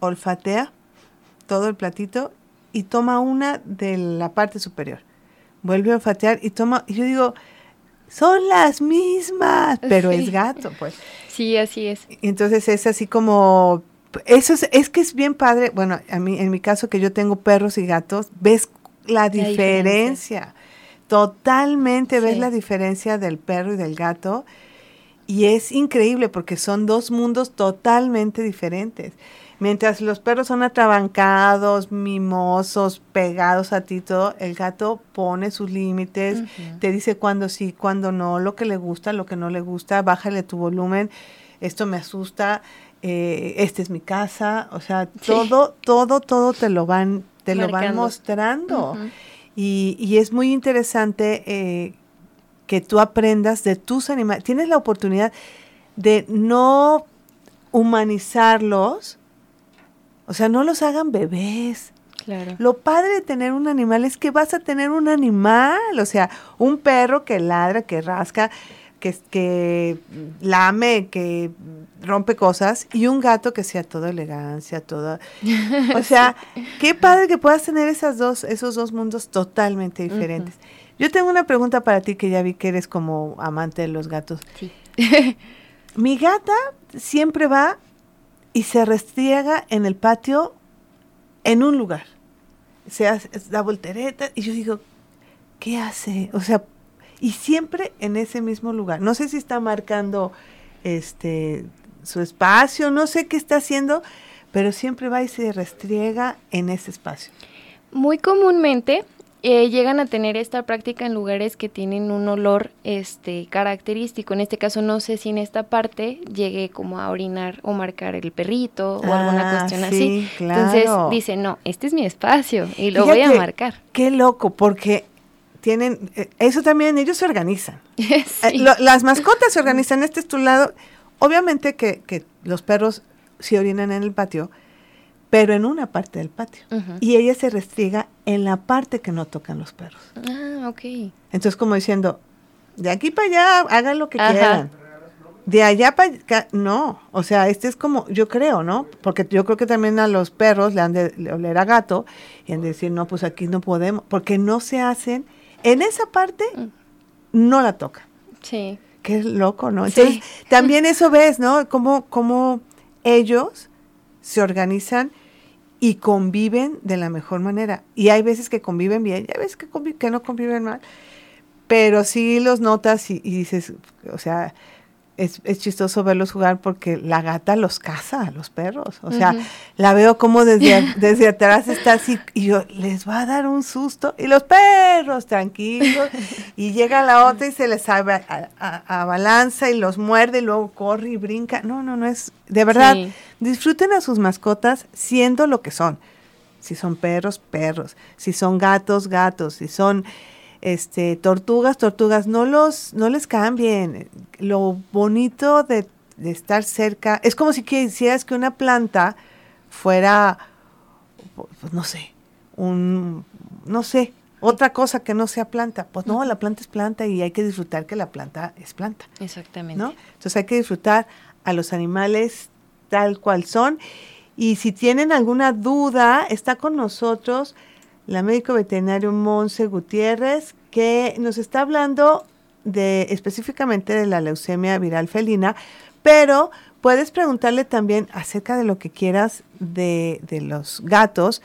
olfatea 0.00 0.72
todo 1.50 1.66
el 1.66 1.74
platito 1.74 2.30
y 2.72 2.84
toma 2.84 3.18
una 3.18 3.60
de 3.64 3.98
la 3.98 4.34
parte 4.34 4.60
superior. 4.60 5.00
Vuelve 5.64 5.90
a 5.90 5.96
olfatear 5.96 6.38
y 6.42 6.50
toma. 6.50 6.84
Y 6.86 6.94
yo 6.94 7.02
digo, 7.02 7.34
son 8.08 8.46
las 8.48 8.80
mismas, 8.80 9.80
pero 9.88 10.12
es 10.12 10.30
gato, 10.30 10.70
pues. 10.78 10.94
Sí, 11.26 11.56
así 11.56 11.88
es. 11.88 12.06
Y 12.08 12.28
Entonces 12.28 12.68
es 12.68 12.86
así 12.86 13.08
como 13.08 13.82
Eso 14.26 14.54
es, 14.54 14.68
es 14.70 14.90
que 14.90 15.00
es 15.00 15.12
bien 15.12 15.34
padre. 15.34 15.72
Bueno, 15.74 15.98
a 16.08 16.20
mí, 16.20 16.38
en 16.38 16.52
mi 16.52 16.60
caso 16.60 16.88
que 16.88 17.00
yo 17.00 17.12
tengo 17.12 17.34
perros 17.34 17.76
y 17.78 17.84
gatos, 17.84 18.28
ves 18.40 18.68
la 19.06 19.28
diferencia. 19.28 20.54
Totalmente 21.08 22.20
ves 22.20 22.38
la 22.38 22.50
diferencia 22.50 23.18
del 23.18 23.38
perro 23.38 23.74
y 23.74 23.76
del 23.76 23.96
gato. 23.96 24.44
Y 25.26 25.46
es 25.46 25.72
increíble 25.72 26.28
porque 26.28 26.56
son 26.56 26.86
dos 26.86 27.10
mundos 27.10 27.50
totalmente 27.56 28.40
diferentes. 28.40 29.14
Mientras 29.60 30.00
los 30.00 30.20
perros 30.20 30.46
son 30.46 30.62
atrabancados, 30.62 31.92
mimosos, 31.92 33.02
pegados 33.12 33.74
a 33.74 33.82
ti, 33.82 34.00
todo, 34.00 34.34
el 34.38 34.54
gato 34.54 35.00
pone 35.12 35.50
sus 35.50 35.70
límites, 35.70 36.42
te 36.80 36.90
dice 36.90 37.16
cuándo 37.16 37.50
sí, 37.50 37.72
cuándo 37.72 38.10
no, 38.10 38.38
lo 38.38 38.56
que 38.56 38.64
le 38.64 38.78
gusta, 38.78 39.12
lo 39.12 39.26
que 39.26 39.36
no 39.36 39.50
le 39.50 39.60
gusta, 39.60 40.00
bájale 40.00 40.42
tu 40.42 40.56
volumen, 40.56 41.10
esto 41.60 41.84
me 41.84 41.98
asusta, 41.98 42.62
eh, 43.02 43.54
esta 43.58 43.82
es 43.82 43.90
mi 43.90 44.00
casa, 44.00 44.68
o 44.72 44.80
sea, 44.80 45.06
todo, 45.06 45.76
todo, 45.82 46.20
todo 46.20 46.54
te 46.54 46.70
lo 46.70 46.86
van, 46.86 47.24
te 47.44 47.54
lo 47.54 47.68
van 47.68 47.94
mostrando. 47.94 48.96
Y, 49.56 49.96
y 49.98 50.16
es 50.16 50.32
muy 50.32 50.52
interesante 50.52 51.42
eh, 51.46 51.94
que 52.66 52.80
tú 52.80 52.98
aprendas 52.98 53.62
de 53.62 53.76
tus 53.76 54.08
animales. 54.08 54.42
Tienes 54.42 54.68
la 54.68 54.78
oportunidad 54.78 55.32
de 55.96 56.24
no 56.28 57.04
humanizarlos, 57.72 59.18
o 60.30 60.32
sea, 60.32 60.48
no 60.48 60.62
los 60.62 60.80
hagan 60.82 61.10
bebés. 61.10 61.90
Claro. 62.24 62.54
Lo 62.58 62.78
padre 62.78 63.14
de 63.14 63.20
tener 63.20 63.50
un 63.50 63.66
animal 63.66 64.04
es 64.04 64.16
que 64.16 64.30
vas 64.30 64.54
a 64.54 64.60
tener 64.60 64.90
un 64.90 65.08
animal, 65.08 65.98
o 65.98 66.06
sea, 66.06 66.30
un 66.56 66.78
perro 66.78 67.24
que 67.24 67.40
ladra, 67.40 67.82
que 67.82 68.00
rasca, 68.00 68.48
que, 69.00 69.12
que 69.28 69.98
lame, 70.40 71.08
que 71.08 71.50
rompe 72.00 72.36
cosas, 72.36 72.86
y 72.92 73.08
un 73.08 73.18
gato 73.18 73.52
que 73.52 73.64
sea 73.64 73.82
toda 73.82 74.10
elegancia, 74.10 74.80
toda... 74.80 75.18
O 75.96 76.04
sea, 76.04 76.36
qué 76.78 76.94
padre 76.94 77.26
que 77.26 77.36
puedas 77.36 77.64
tener 77.64 77.88
esas 77.88 78.16
dos, 78.16 78.44
esos 78.44 78.76
dos 78.76 78.92
mundos 78.92 79.30
totalmente 79.30 80.04
diferentes. 80.04 80.54
Yo 80.96 81.10
tengo 81.10 81.28
una 81.28 81.44
pregunta 81.44 81.82
para 81.82 82.02
ti 82.02 82.14
que 82.14 82.30
ya 82.30 82.40
vi 82.42 82.54
que 82.54 82.68
eres 82.68 82.86
como 82.86 83.34
amante 83.40 83.82
de 83.82 83.88
los 83.88 84.06
gatos. 84.06 84.38
Sí. 84.60 84.70
Mi 85.96 86.18
gata 86.18 86.54
siempre 86.96 87.48
va 87.48 87.78
y 88.52 88.64
se 88.64 88.84
restriega 88.84 89.64
en 89.68 89.86
el 89.86 89.96
patio 89.96 90.54
en 91.44 91.62
un 91.62 91.78
lugar. 91.78 92.04
Se 92.88 93.06
hace, 93.06 93.28
da 93.50 93.62
voltereta 93.62 94.30
y 94.34 94.42
yo 94.42 94.52
digo, 94.52 94.80
¿qué 95.58 95.78
hace? 95.78 96.30
O 96.32 96.40
sea, 96.40 96.64
y 97.20 97.32
siempre 97.32 97.92
en 98.00 98.16
ese 98.16 98.40
mismo 98.40 98.72
lugar. 98.72 99.00
No 99.00 99.14
sé 99.14 99.28
si 99.28 99.36
está 99.36 99.60
marcando 99.60 100.32
este 100.82 101.66
su 102.02 102.20
espacio, 102.20 102.90
no 102.90 103.06
sé 103.06 103.26
qué 103.26 103.36
está 103.36 103.56
haciendo, 103.56 104.02
pero 104.52 104.72
siempre 104.72 105.08
va 105.08 105.22
y 105.22 105.28
se 105.28 105.52
restriega 105.52 106.38
en 106.50 106.70
ese 106.70 106.90
espacio. 106.90 107.30
Muy 107.92 108.18
comúnmente 108.18 109.04
eh, 109.42 109.70
llegan 109.70 110.00
a 110.00 110.06
tener 110.06 110.36
esta 110.36 110.62
práctica 110.64 111.06
en 111.06 111.14
lugares 111.14 111.56
que 111.56 111.68
tienen 111.68 112.10
un 112.10 112.28
olor 112.28 112.70
este 112.84 113.46
característico. 113.48 114.34
En 114.34 114.40
este 114.40 114.58
caso 114.58 114.82
no 114.82 115.00
sé 115.00 115.16
si 115.16 115.30
en 115.30 115.38
esta 115.38 115.62
parte 115.64 116.20
llegue 116.32 116.68
como 116.68 117.00
a 117.00 117.08
orinar 117.10 117.58
o 117.62 117.72
marcar 117.72 118.14
el 118.14 118.32
perrito 118.32 118.98
o 118.98 119.12
alguna 119.12 119.50
Ah, 119.50 119.58
cuestión 119.60 119.80
sí, 119.80 119.86
así. 119.86 120.28
claro. 120.38 120.60
Entonces 120.76 120.90
dice, 121.10 121.36
no, 121.36 121.58
este 121.64 121.86
es 121.86 121.94
mi 121.94 122.04
espacio 122.04 122.68
y 122.76 122.90
lo 122.90 123.06
voy 123.06 123.22
a 123.22 123.32
marcar. 123.32 123.74
Qué 123.92 124.10
loco, 124.10 124.50
porque 124.50 125.04
tienen, 125.60 126.10
eh, 126.16 126.28
eso 126.38 126.62
también, 126.62 126.98
ellos 126.98 127.16
se 127.16 127.24
organizan. 127.24 127.80
Eh, 127.98 128.58
lo- 128.58 128.76
las 128.78 129.02
mascotas 129.04 129.52
se 129.52 129.58
organizan, 129.60 130.02
este 130.02 130.20
es 130.20 130.28
tu 130.28 130.38
lado. 130.38 130.72
Obviamente 131.18 131.74
que, 131.76 132.00
que 132.06 132.24
los 132.44 132.62
perros 132.62 133.02
se 133.38 133.58
orinan 133.58 133.92
en 133.92 134.02
el 134.02 134.12
patio, 134.12 134.50
pero 135.30 135.54
en 135.54 135.64
una 135.64 135.86
parte 135.86 136.18
del 136.18 136.28
patio. 136.28 136.64
Y 137.00 137.16
ella 137.16 137.34
se 137.34 137.48
restriega 137.50 138.08
en 138.26 138.44
la 138.44 138.56
parte 138.58 139.00
que 139.00 139.12
no 139.12 139.24
tocan 139.26 139.58
los 139.58 139.72
perros. 139.72 140.02
Ah, 140.28 140.68
ok. 140.68 140.80
Entonces, 141.32 141.56
como 141.56 141.74
diciendo, 141.76 142.20
de 142.76 142.90
aquí 142.90 143.10
para 143.10 143.28
allá, 143.28 143.60
hagan 143.70 143.98
lo 143.98 144.08
que 144.08 144.20
Ajá. 144.20 144.32
quieran. 144.32 144.70
De 145.46 145.62
allá 145.62 145.92
para 145.96 146.14
acá, 146.14 146.48
no. 146.52 147.00
O 147.12 147.22
sea, 147.22 147.48
este 147.48 147.66
es 147.68 147.74
como, 147.76 148.06
yo 148.08 148.28
creo, 148.28 148.62
¿no? 148.62 148.86
Porque 149.02 149.26
yo 149.30 149.44
creo 149.44 149.56
que 149.56 149.66
también 149.66 149.98
a 149.98 150.06
los 150.06 150.30
perros 150.30 150.74
le 150.74 150.80
han 150.80 150.92
de 150.92 151.12
le 151.16 151.32
oler 151.32 151.56
a 151.58 151.64
gato 151.64 152.04
y 152.46 152.52
han 152.52 152.60
de 152.60 152.68
decir, 152.68 152.90
no, 152.92 153.06
pues 153.06 153.24
aquí 153.24 153.46
no 153.48 153.60
podemos, 153.60 154.02
porque 154.08 154.36
no 154.38 154.60
se 154.60 154.80
hacen, 154.80 155.24
en 155.62 155.82
esa 155.82 156.06
parte 156.06 156.44
Mm. 156.56 156.66
no 157.32 157.62
la 157.62 157.74
tocan. 157.78 158.04
Sí. 158.42 158.78
Qué 159.02 159.22
loco, 159.24 159.70
¿no? 159.70 159.86
Sí. 159.88 160.00
Entonces, 160.00 160.24
también 160.48 160.84
eso 160.86 161.10
ves, 161.10 161.38
¿no? 161.38 161.68
Cómo, 161.68 162.04
cómo 162.06 162.60
ellos 163.02 163.70
se 164.20 164.42
organizan 164.42 165.10
y 165.80 165.96
conviven 165.96 166.78
de 166.82 166.96
la 166.98 167.10
mejor 167.10 167.40
manera. 167.40 167.82
Y 167.94 168.10
hay 168.10 168.22
veces 168.22 168.48
que 168.50 168.60
conviven 168.60 169.02
bien, 169.02 169.26
y 169.26 169.32
hay 169.32 169.38
veces 169.38 169.56
que, 169.56 169.68
convi- 169.70 169.96
que 169.96 170.10
no 170.10 170.22
conviven 170.22 170.64
mal, 170.64 170.80
pero 171.66 172.04
sí 172.04 172.40
los 172.40 172.60
notas 172.60 173.10
y, 173.10 173.20
y 173.24 173.36
dices, 173.38 173.72
o 174.12 174.18
sea, 174.18 174.54
es, 175.20 175.40
es 175.44 175.58
chistoso 175.58 176.02
verlos 176.02 176.32
jugar 176.32 176.60
porque 176.60 176.96
la 176.96 177.20
gata 177.22 177.54
los 177.56 177.78
caza 177.78 178.22
a 178.22 178.30
los 178.30 178.50
perros. 178.50 178.98
O 179.02 179.12
sea, 179.12 179.34
la 179.76 179.92
veo 179.94 180.18
como 180.18 180.44
desde, 180.44 180.82
desde 180.96 181.28
atrás 181.28 181.68
está 181.68 181.92
así 181.94 182.18
y 182.34 182.46
yo, 182.46 182.64
les 182.70 183.08
va 183.08 183.20
a 183.20 183.26
dar 183.26 183.46
un 183.46 183.62
susto. 183.62 184.14
Y 184.18 184.26
los 184.26 184.42
perros 184.44 185.26
tranquilos. 185.26 186.08
y 186.56 186.72
llega 186.72 187.02
la 187.02 187.26
otra 187.26 187.46
y 187.46 187.52
se 187.52 187.68
les 187.68 187.84
abalanza 188.58 189.70
y 189.70 189.78
los 189.78 189.98
muerde 189.98 190.38
y 190.38 190.42
luego 190.42 190.72
corre 190.72 191.10
y 191.10 191.16
brinca. 191.16 191.62
No, 191.62 191.82
no, 191.82 191.96
no 191.96 192.06
es. 192.06 192.32
De 192.48 192.64
verdad, 192.64 192.94
Sí. 192.94 193.12
disfruten 193.40 193.92
a 193.92 194.00
sus 194.00 194.18
mascotas 194.18 194.86
siendo 194.92 195.46
lo 195.46 195.62
que 195.62 195.70
son. 195.70 195.98
Si 196.60 196.74
son 196.74 196.96
perros, 196.96 197.38
perros. 197.38 197.96
Si 198.16 198.32
son 198.32 198.58
gatos, 198.58 199.08
gatos. 199.08 199.54
Si 199.54 199.68
son 199.68 200.04
este 200.62 201.16
tortugas, 201.16 201.78
tortugas, 201.78 202.26
no 202.26 202.44
los, 202.44 202.94
no 202.94 203.08
les 203.08 203.26
cambien. 203.26 204.08
Lo 204.38 204.78
bonito 204.92 205.62
de, 205.62 205.86
de 206.16 206.30
estar 206.30 206.64
cerca, 206.64 207.20
es 207.22 207.34
como 207.34 207.52
si 207.52 207.62
quisieras 207.62 208.24
que 208.24 208.34
una 208.34 208.52
planta 208.56 209.16
fuera, 209.70 210.38
pues 211.60 211.72
no 211.72 211.84
sé, 211.84 212.12
un, 212.56 213.24
no 213.64 213.82
sé, 213.82 214.12
otra 214.40 214.72
cosa 214.72 215.00
que 215.00 215.14
no 215.14 215.26
sea 215.26 215.46
planta. 215.46 215.86
Pues 215.86 216.06
no, 216.06 216.24
la 216.24 216.38
planta 216.38 216.62
es 216.62 216.66
planta 216.66 217.06
y 217.06 217.22
hay 217.22 217.30
que 217.30 217.44
disfrutar 217.44 217.86
que 217.86 217.96
la 217.96 218.10
planta 218.10 218.54
es 218.56 218.74
planta. 218.74 219.06
Exactamente. 219.20 219.82
¿no? 219.82 219.94
Entonces 220.14 220.36
hay 220.36 220.44
que 220.44 220.56
disfrutar 220.56 221.06
a 221.44 221.52
los 221.52 221.72
animales 221.72 222.48
tal 222.88 223.20
cual 223.20 223.44
son. 223.44 223.78
Y 224.36 224.56
si 224.56 224.72
tienen 224.72 225.12
alguna 225.12 225.52
duda, 225.52 226.26
está 226.28 226.56
con 226.56 226.74
nosotros 226.76 227.54
la 228.10 228.24
médico 228.24 228.54
veterinario 228.54 229.12
Monse 229.12 229.66
Gutiérrez, 229.66 230.56
que 230.72 231.14
nos 231.20 231.38
está 231.38 231.60
hablando 231.60 232.26
de 232.64 233.06
específicamente 233.10 233.94
de 233.94 234.04
la 234.06 234.20
leucemia 234.20 234.76
viral 234.80 235.06
felina, 235.06 235.54
pero 236.02 236.50
puedes 236.80 237.12
preguntarle 237.12 237.64
también 237.64 238.08
acerca 238.12 238.56
de 238.56 238.64
lo 238.64 238.78
que 238.78 238.90
quieras 238.90 239.44
de, 239.60 240.20
de 240.22 240.40
los 240.40 240.80
gatos. 240.84 241.40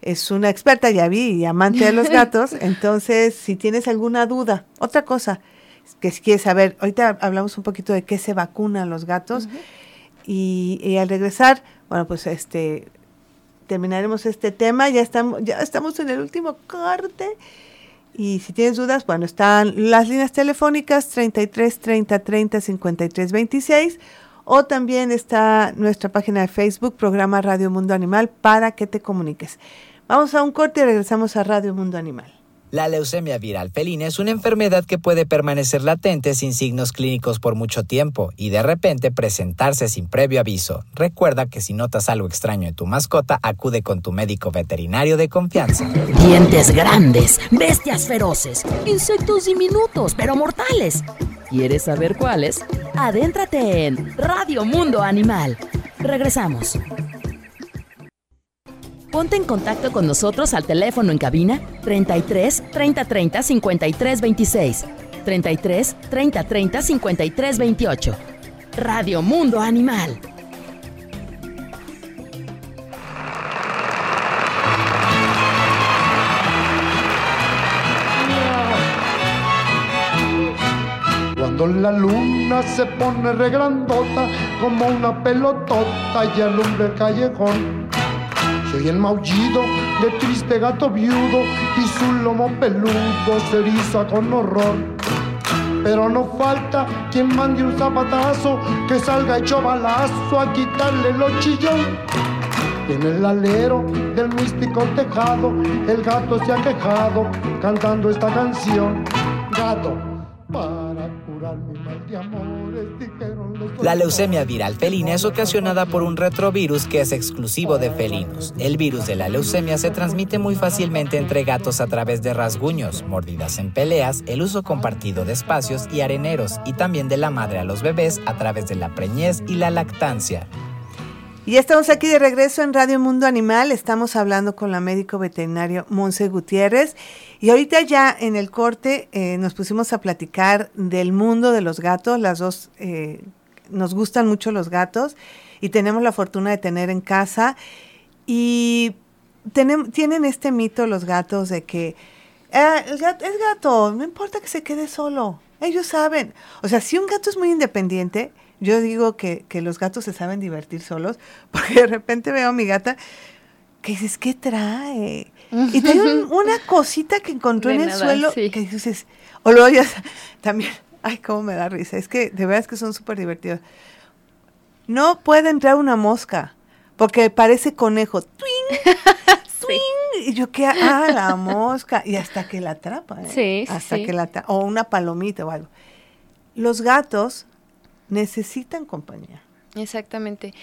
Es 0.00 0.30
una 0.30 0.48
experta, 0.48 0.90
ya 0.90 1.06
vi, 1.08 1.32
y 1.32 1.44
amante 1.44 1.84
de 1.84 1.92
los 1.92 2.08
gatos. 2.20 2.54
Entonces, 2.60 3.34
si 3.34 3.54
tienes 3.54 3.86
alguna 3.86 4.24
duda, 4.24 4.64
otra 4.78 5.04
cosa 5.04 5.40
que 6.00 6.10
si 6.10 6.22
quieres 6.22 6.40
saber, 6.40 6.78
ahorita 6.80 7.18
hablamos 7.20 7.58
un 7.58 7.62
poquito 7.62 7.92
de 7.92 8.04
qué 8.04 8.16
se 8.16 8.32
vacunan 8.32 8.88
los 8.88 9.04
gatos. 9.04 9.50
y, 10.24 10.80
y 10.82 10.96
al 10.96 11.10
regresar, 11.10 11.62
bueno, 11.90 12.06
pues 12.06 12.26
este 12.26 12.88
terminaremos 13.66 14.26
este 14.26 14.52
tema. 14.52 14.88
Ya 14.88 15.00
estamos, 15.00 15.40
ya 15.42 15.60
estamos 15.60 15.98
en 16.00 16.10
el 16.10 16.20
último 16.20 16.56
corte. 16.66 17.36
Y 18.14 18.40
si 18.40 18.52
tienes 18.52 18.76
dudas, 18.76 19.04
bueno, 19.04 19.26
están 19.26 19.90
las 19.90 20.08
líneas 20.08 20.32
telefónicas 20.32 21.08
33 21.10 21.78
30 21.78 22.18
30 22.20 22.60
53 22.60 23.32
26 23.32 23.98
o 24.44 24.64
también 24.64 25.10
está 25.10 25.72
nuestra 25.76 26.10
página 26.10 26.40
de 26.40 26.48
Facebook, 26.48 26.94
programa 26.96 27.42
Radio 27.42 27.68
Mundo 27.68 27.94
Animal, 27.94 28.28
para 28.28 28.70
que 28.72 28.86
te 28.86 29.00
comuniques. 29.00 29.58
Vamos 30.06 30.34
a 30.34 30.42
un 30.44 30.52
corte 30.52 30.80
y 30.80 30.84
regresamos 30.84 31.36
a 31.36 31.42
Radio 31.42 31.74
Mundo 31.74 31.98
Animal. 31.98 32.35
La 32.72 32.88
leucemia 32.88 33.38
viral 33.38 33.70
felina 33.70 34.06
es 34.06 34.18
una 34.18 34.32
enfermedad 34.32 34.84
que 34.84 34.98
puede 34.98 35.24
permanecer 35.24 35.82
latente 35.82 36.34
sin 36.34 36.52
signos 36.52 36.90
clínicos 36.90 37.38
por 37.38 37.54
mucho 37.54 37.84
tiempo 37.84 38.32
y 38.36 38.50
de 38.50 38.60
repente 38.62 39.12
presentarse 39.12 39.88
sin 39.88 40.08
previo 40.08 40.40
aviso. 40.40 40.84
Recuerda 40.92 41.46
que 41.46 41.60
si 41.60 41.74
notas 41.74 42.08
algo 42.08 42.26
extraño 42.26 42.66
en 42.68 42.74
tu 42.74 42.86
mascota, 42.86 43.38
acude 43.42 43.82
con 43.82 44.02
tu 44.02 44.10
médico 44.10 44.50
veterinario 44.50 45.16
de 45.16 45.28
confianza. 45.28 45.88
Dientes 46.26 46.72
grandes, 46.72 47.40
bestias 47.52 48.08
feroces, 48.08 48.64
insectos 48.84 49.44
diminutos 49.44 50.14
pero 50.16 50.34
mortales. 50.34 51.04
¿Quieres 51.48 51.84
saber 51.84 52.16
cuáles? 52.16 52.64
Adéntrate 52.96 53.86
en 53.86 54.16
Radio 54.16 54.64
Mundo 54.64 55.02
Animal. 55.02 55.56
Regresamos. 56.00 56.76
Ponte 59.10 59.36
en 59.36 59.44
contacto 59.44 59.92
con 59.92 60.06
nosotros 60.06 60.52
al 60.52 60.64
teléfono 60.64 61.12
en 61.12 61.18
cabina 61.18 61.60
33 61.82 62.70
30 62.72 63.04
30 63.04 63.42
53 63.42 64.20
26 64.20 64.84
33 65.24 65.96
30 66.10 66.44
30 66.44 66.82
53 66.82 67.58
28. 67.58 68.16
Radio 68.76 69.22
Mundo 69.22 69.60
Animal. 69.60 70.20
Cuando 81.38 81.66
la 81.68 81.92
luna 81.92 82.62
se 82.62 82.84
pone 82.84 83.32
regrandota 83.32 84.28
como 84.60 84.86
una 84.86 85.22
pelotota 85.22 86.32
y 86.36 86.40
alumbra 86.40 86.86
el 86.86 86.94
callejón 86.94 87.85
se 88.70 88.78
oye 88.78 88.90
el 88.90 88.98
maullido 88.98 89.62
de 90.02 90.10
triste 90.18 90.58
gato 90.58 90.90
viudo 90.90 91.42
y 91.76 91.82
su 91.82 92.12
lomo 92.22 92.50
peludo 92.60 93.40
se 93.50 93.58
eriza 93.60 94.06
con 94.06 94.32
horror. 94.32 94.76
Pero 95.84 96.08
no 96.08 96.24
falta 96.36 96.86
quien 97.12 97.34
mande 97.36 97.62
un 97.62 97.78
zapatazo 97.78 98.58
que 98.88 98.98
salga 98.98 99.38
hecho 99.38 99.62
balazo 99.62 100.40
a 100.40 100.52
quitarle 100.52 101.12
los 101.12 101.38
chillón. 101.38 101.80
Y 102.88 102.92
en 102.92 103.02
el 103.02 103.24
alero 103.24 103.84
del 104.14 104.28
místico 104.34 104.82
tejado, 104.96 105.52
el 105.88 106.02
gato 106.02 106.44
se 106.44 106.52
ha 106.52 106.62
quejado 106.62 107.26
cantando 107.60 108.10
esta 108.10 108.32
canción. 108.32 109.04
Gato, 109.56 109.96
para 110.52 111.08
curar 111.26 111.56
mi 111.56 111.78
mal 111.80 112.06
de 112.08 112.16
amores, 112.16 112.86
dijeron 112.98 113.45
La 113.82 113.94
leucemia 113.94 114.44
viral 114.44 114.74
felina 114.74 115.14
es 115.14 115.24
ocasionada 115.24 115.86
por 115.86 116.02
un 116.02 116.16
retrovirus 116.16 116.86
que 116.86 117.00
es 117.00 117.12
exclusivo 117.12 117.78
de 117.78 117.90
felinos. 117.90 118.54
El 118.58 118.76
virus 118.76 119.06
de 119.06 119.16
la 119.16 119.28
leucemia 119.28 119.78
se 119.78 119.90
transmite 119.90 120.38
muy 120.38 120.54
fácilmente 120.54 121.16
entre 121.18 121.44
gatos 121.44 121.80
a 121.80 121.86
través 121.86 122.22
de 122.22 122.34
rasguños, 122.34 123.04
mordidas 123.06 123.58
en 123.58 123.72
peleas, 123.72 124.22
el 124.26 124.42
uso 124.42 124.62
compartido 124.62 125.24
de 125.24 125.32
espacios 125.32 125.88
y 125.92 126.00
areneros, 126.00 126.60
y 126.64 126.72
también 126.72 127.08
de 127.08 127.16
la 127.16 127.30
madre 127.30 127.58
a 127.58 127.64
los 127.64 127.82
bebés 127.82 128.20
a 128.26 128.36
través 128.36 128.66
de 128.68 128.76
la 128.76 128.94
preñez 128.94 129.42
y 129.46 129.54
la 129.54 129.70
lactancia. 129.70 130.46
Y 131.46 131.52
ya 131.52 131.60
estamos 131.60 131.90
aquí 131.90 132.08
de 132.08 132.18
regreso 132.18 132.64
en 132.64 132.74
Radio 132.74 132.98
Mundo 132.98 133.24
Animal. 133.24 133.70
Estamos 133.70 134.16
hablando 134.16 134.56
con 134.56 134.72
la 134.72 134.80
médico 134.80 135.16
veterinario 135.20 135.86
Monse 135.88 136.28
Gutiérrez. 136.28 136.96
Y 137.38 137.50
ahorita 137.50 137.82
ya 137.82 138.14
en 138.18 138.34
el 138.34 138.50
corte 138.50 139.08
eh, 139.12 139.38
nos 139.38 139.54
pusimos 139.54 139.92
a 139.92 140.00
platicar 140.00 140.72
del 140.74 141.12
mundo 141.12 141.52
de 141.52 141.60
los 141.60 141.78
gatos. 141.78 142.18
Las 142.18 142.40
dos 142.40 142.70
eh, 142.80 143.20
nos 143.70 143.94
gustan 143.94 144.26
mucho 144.26 144.50
los 144.52 144.68
gatos 144.70 145.16
y 145.60 145.68
tenemos 145.70 146.02
la 146.02 146.12
fortuna 146.12 146.50
de 146.50 146.58
tener 146.58 146.90
en 146.90 147.00
casa. 147.00 147.56
Y 148.26 148.94
tienen 149.52 150.24
este 150.24 150.52
mito 150.52 150.86
los 150.86 151.04
gatos 151.04 151.48
de 151.48 151.64
que 151.64 151.94
"Ah, 152.52 152.82
el 152.86 152.98
gato, 152.98 153.24
es 153.24 153.32
gato, 153.38 153.92
no 153.92 154.04
importa 154.04 154.40
que 154.40 154.48
se 154.48 154.62
quede 154.62 154.88
solo. 154.88 155.40
Ellos 155.60 155.86
saben. 155.86 156.34
O 156.62 156.68
sea, 156.68 156.80
si 156.80 156.98
un 156.98 157.06
gato 157.06 157.30
es 157.30 157.36
muy 157.36 157.50
independiente, 157.50 158.32
yo 158.60 158.80
digo 158.80 159.16
que, 159.16 159.44
que 159.48 159.62
los 159.62 159.78
gatos 159.78 160.04
se 160.04 160.12
saben 160.12 160.40
divertir 160.40 160.80
solos, 160.82 161.18
porque 161.50 161.74
de 161.74 161.86
repente 161.86 162.32
veo 162.32 162.48
a 162.48 162.52
mi 162.52 162.66
gata 162.66 162.96
que 163.82 163.92
dices, 163.92 164.18
¿qué 164.18 164.34
trae? 164.34 165.30
Y 165.72 165.80
tiene 165.80 166.02
un- 166.24 166.32
una 166.32 166.58
cosita 166.66 167.20
que 167.20 167.30
encontró 167.32 167.70
De 167.70 167.76
en 167.76 167.82
el 167.82 167.92
suelo 167.92 168.32
sí. 168.32 168.50
que 168.50 168.60
dices, 168.60 169.06
o 169.44 169.52
luego 169.52 169.68
ya 169.68 169.84
también, 170.40 170.72
ay, 171.06 171.18
cómo 171.18 171.42
me 171.42 171.54
da 171.54 171.68
risa, 171.68 171.96
es 171.96 172.08
que 172.08 172.30
de 172.30 172.46
verdad 172.46 172.60
es 172.60 172.66
que 172.66 172.76
son 172.76 172.92
súper 172.92 173.16
divertidos. 173.16 173.60
No 174.88 175.20
puede 175.20 175.50
entrar 175.50 175.76
una 175.76 175.94
mosca, 175.94 176.54
porque 176.96 177.30
parece 177.30 177.74
conejo. 177.74 178.22
¡Tuing! 178.22 178.80
¡Tuing! 179.60 180.26
Y 180.26 180.34
yo 180.34 180.50
que, 180.50 180.66
ah, 180.66 181.06
la 181.14 181.36
mosca. 181.36 182.02
Y 182.04 182.16
hasta 182.16 182.48
que 182.48 182.60
la 182.60 182.72
atrapa, 182.72 183.22
¿eh? 183.22 183.26
Sí, 183.28 183.64
sí, 183.66 183.66
Hasta 183.68 183.96
sí. 183.96 184.04
que 184.04 184.12
la 184.12 184.22
atrapa. 184.22 184.52
O 184.52 184.64
una 184.64 184.84
palomita 184.84 185.46
o 185.46 185.50
algo. 185.50 185.68
Los 186.56 186.82
gatos 186.82 187.46
necesitan 188.08 188.84
compañía. 188.84 189.42
Exactamente. 189.76 190.54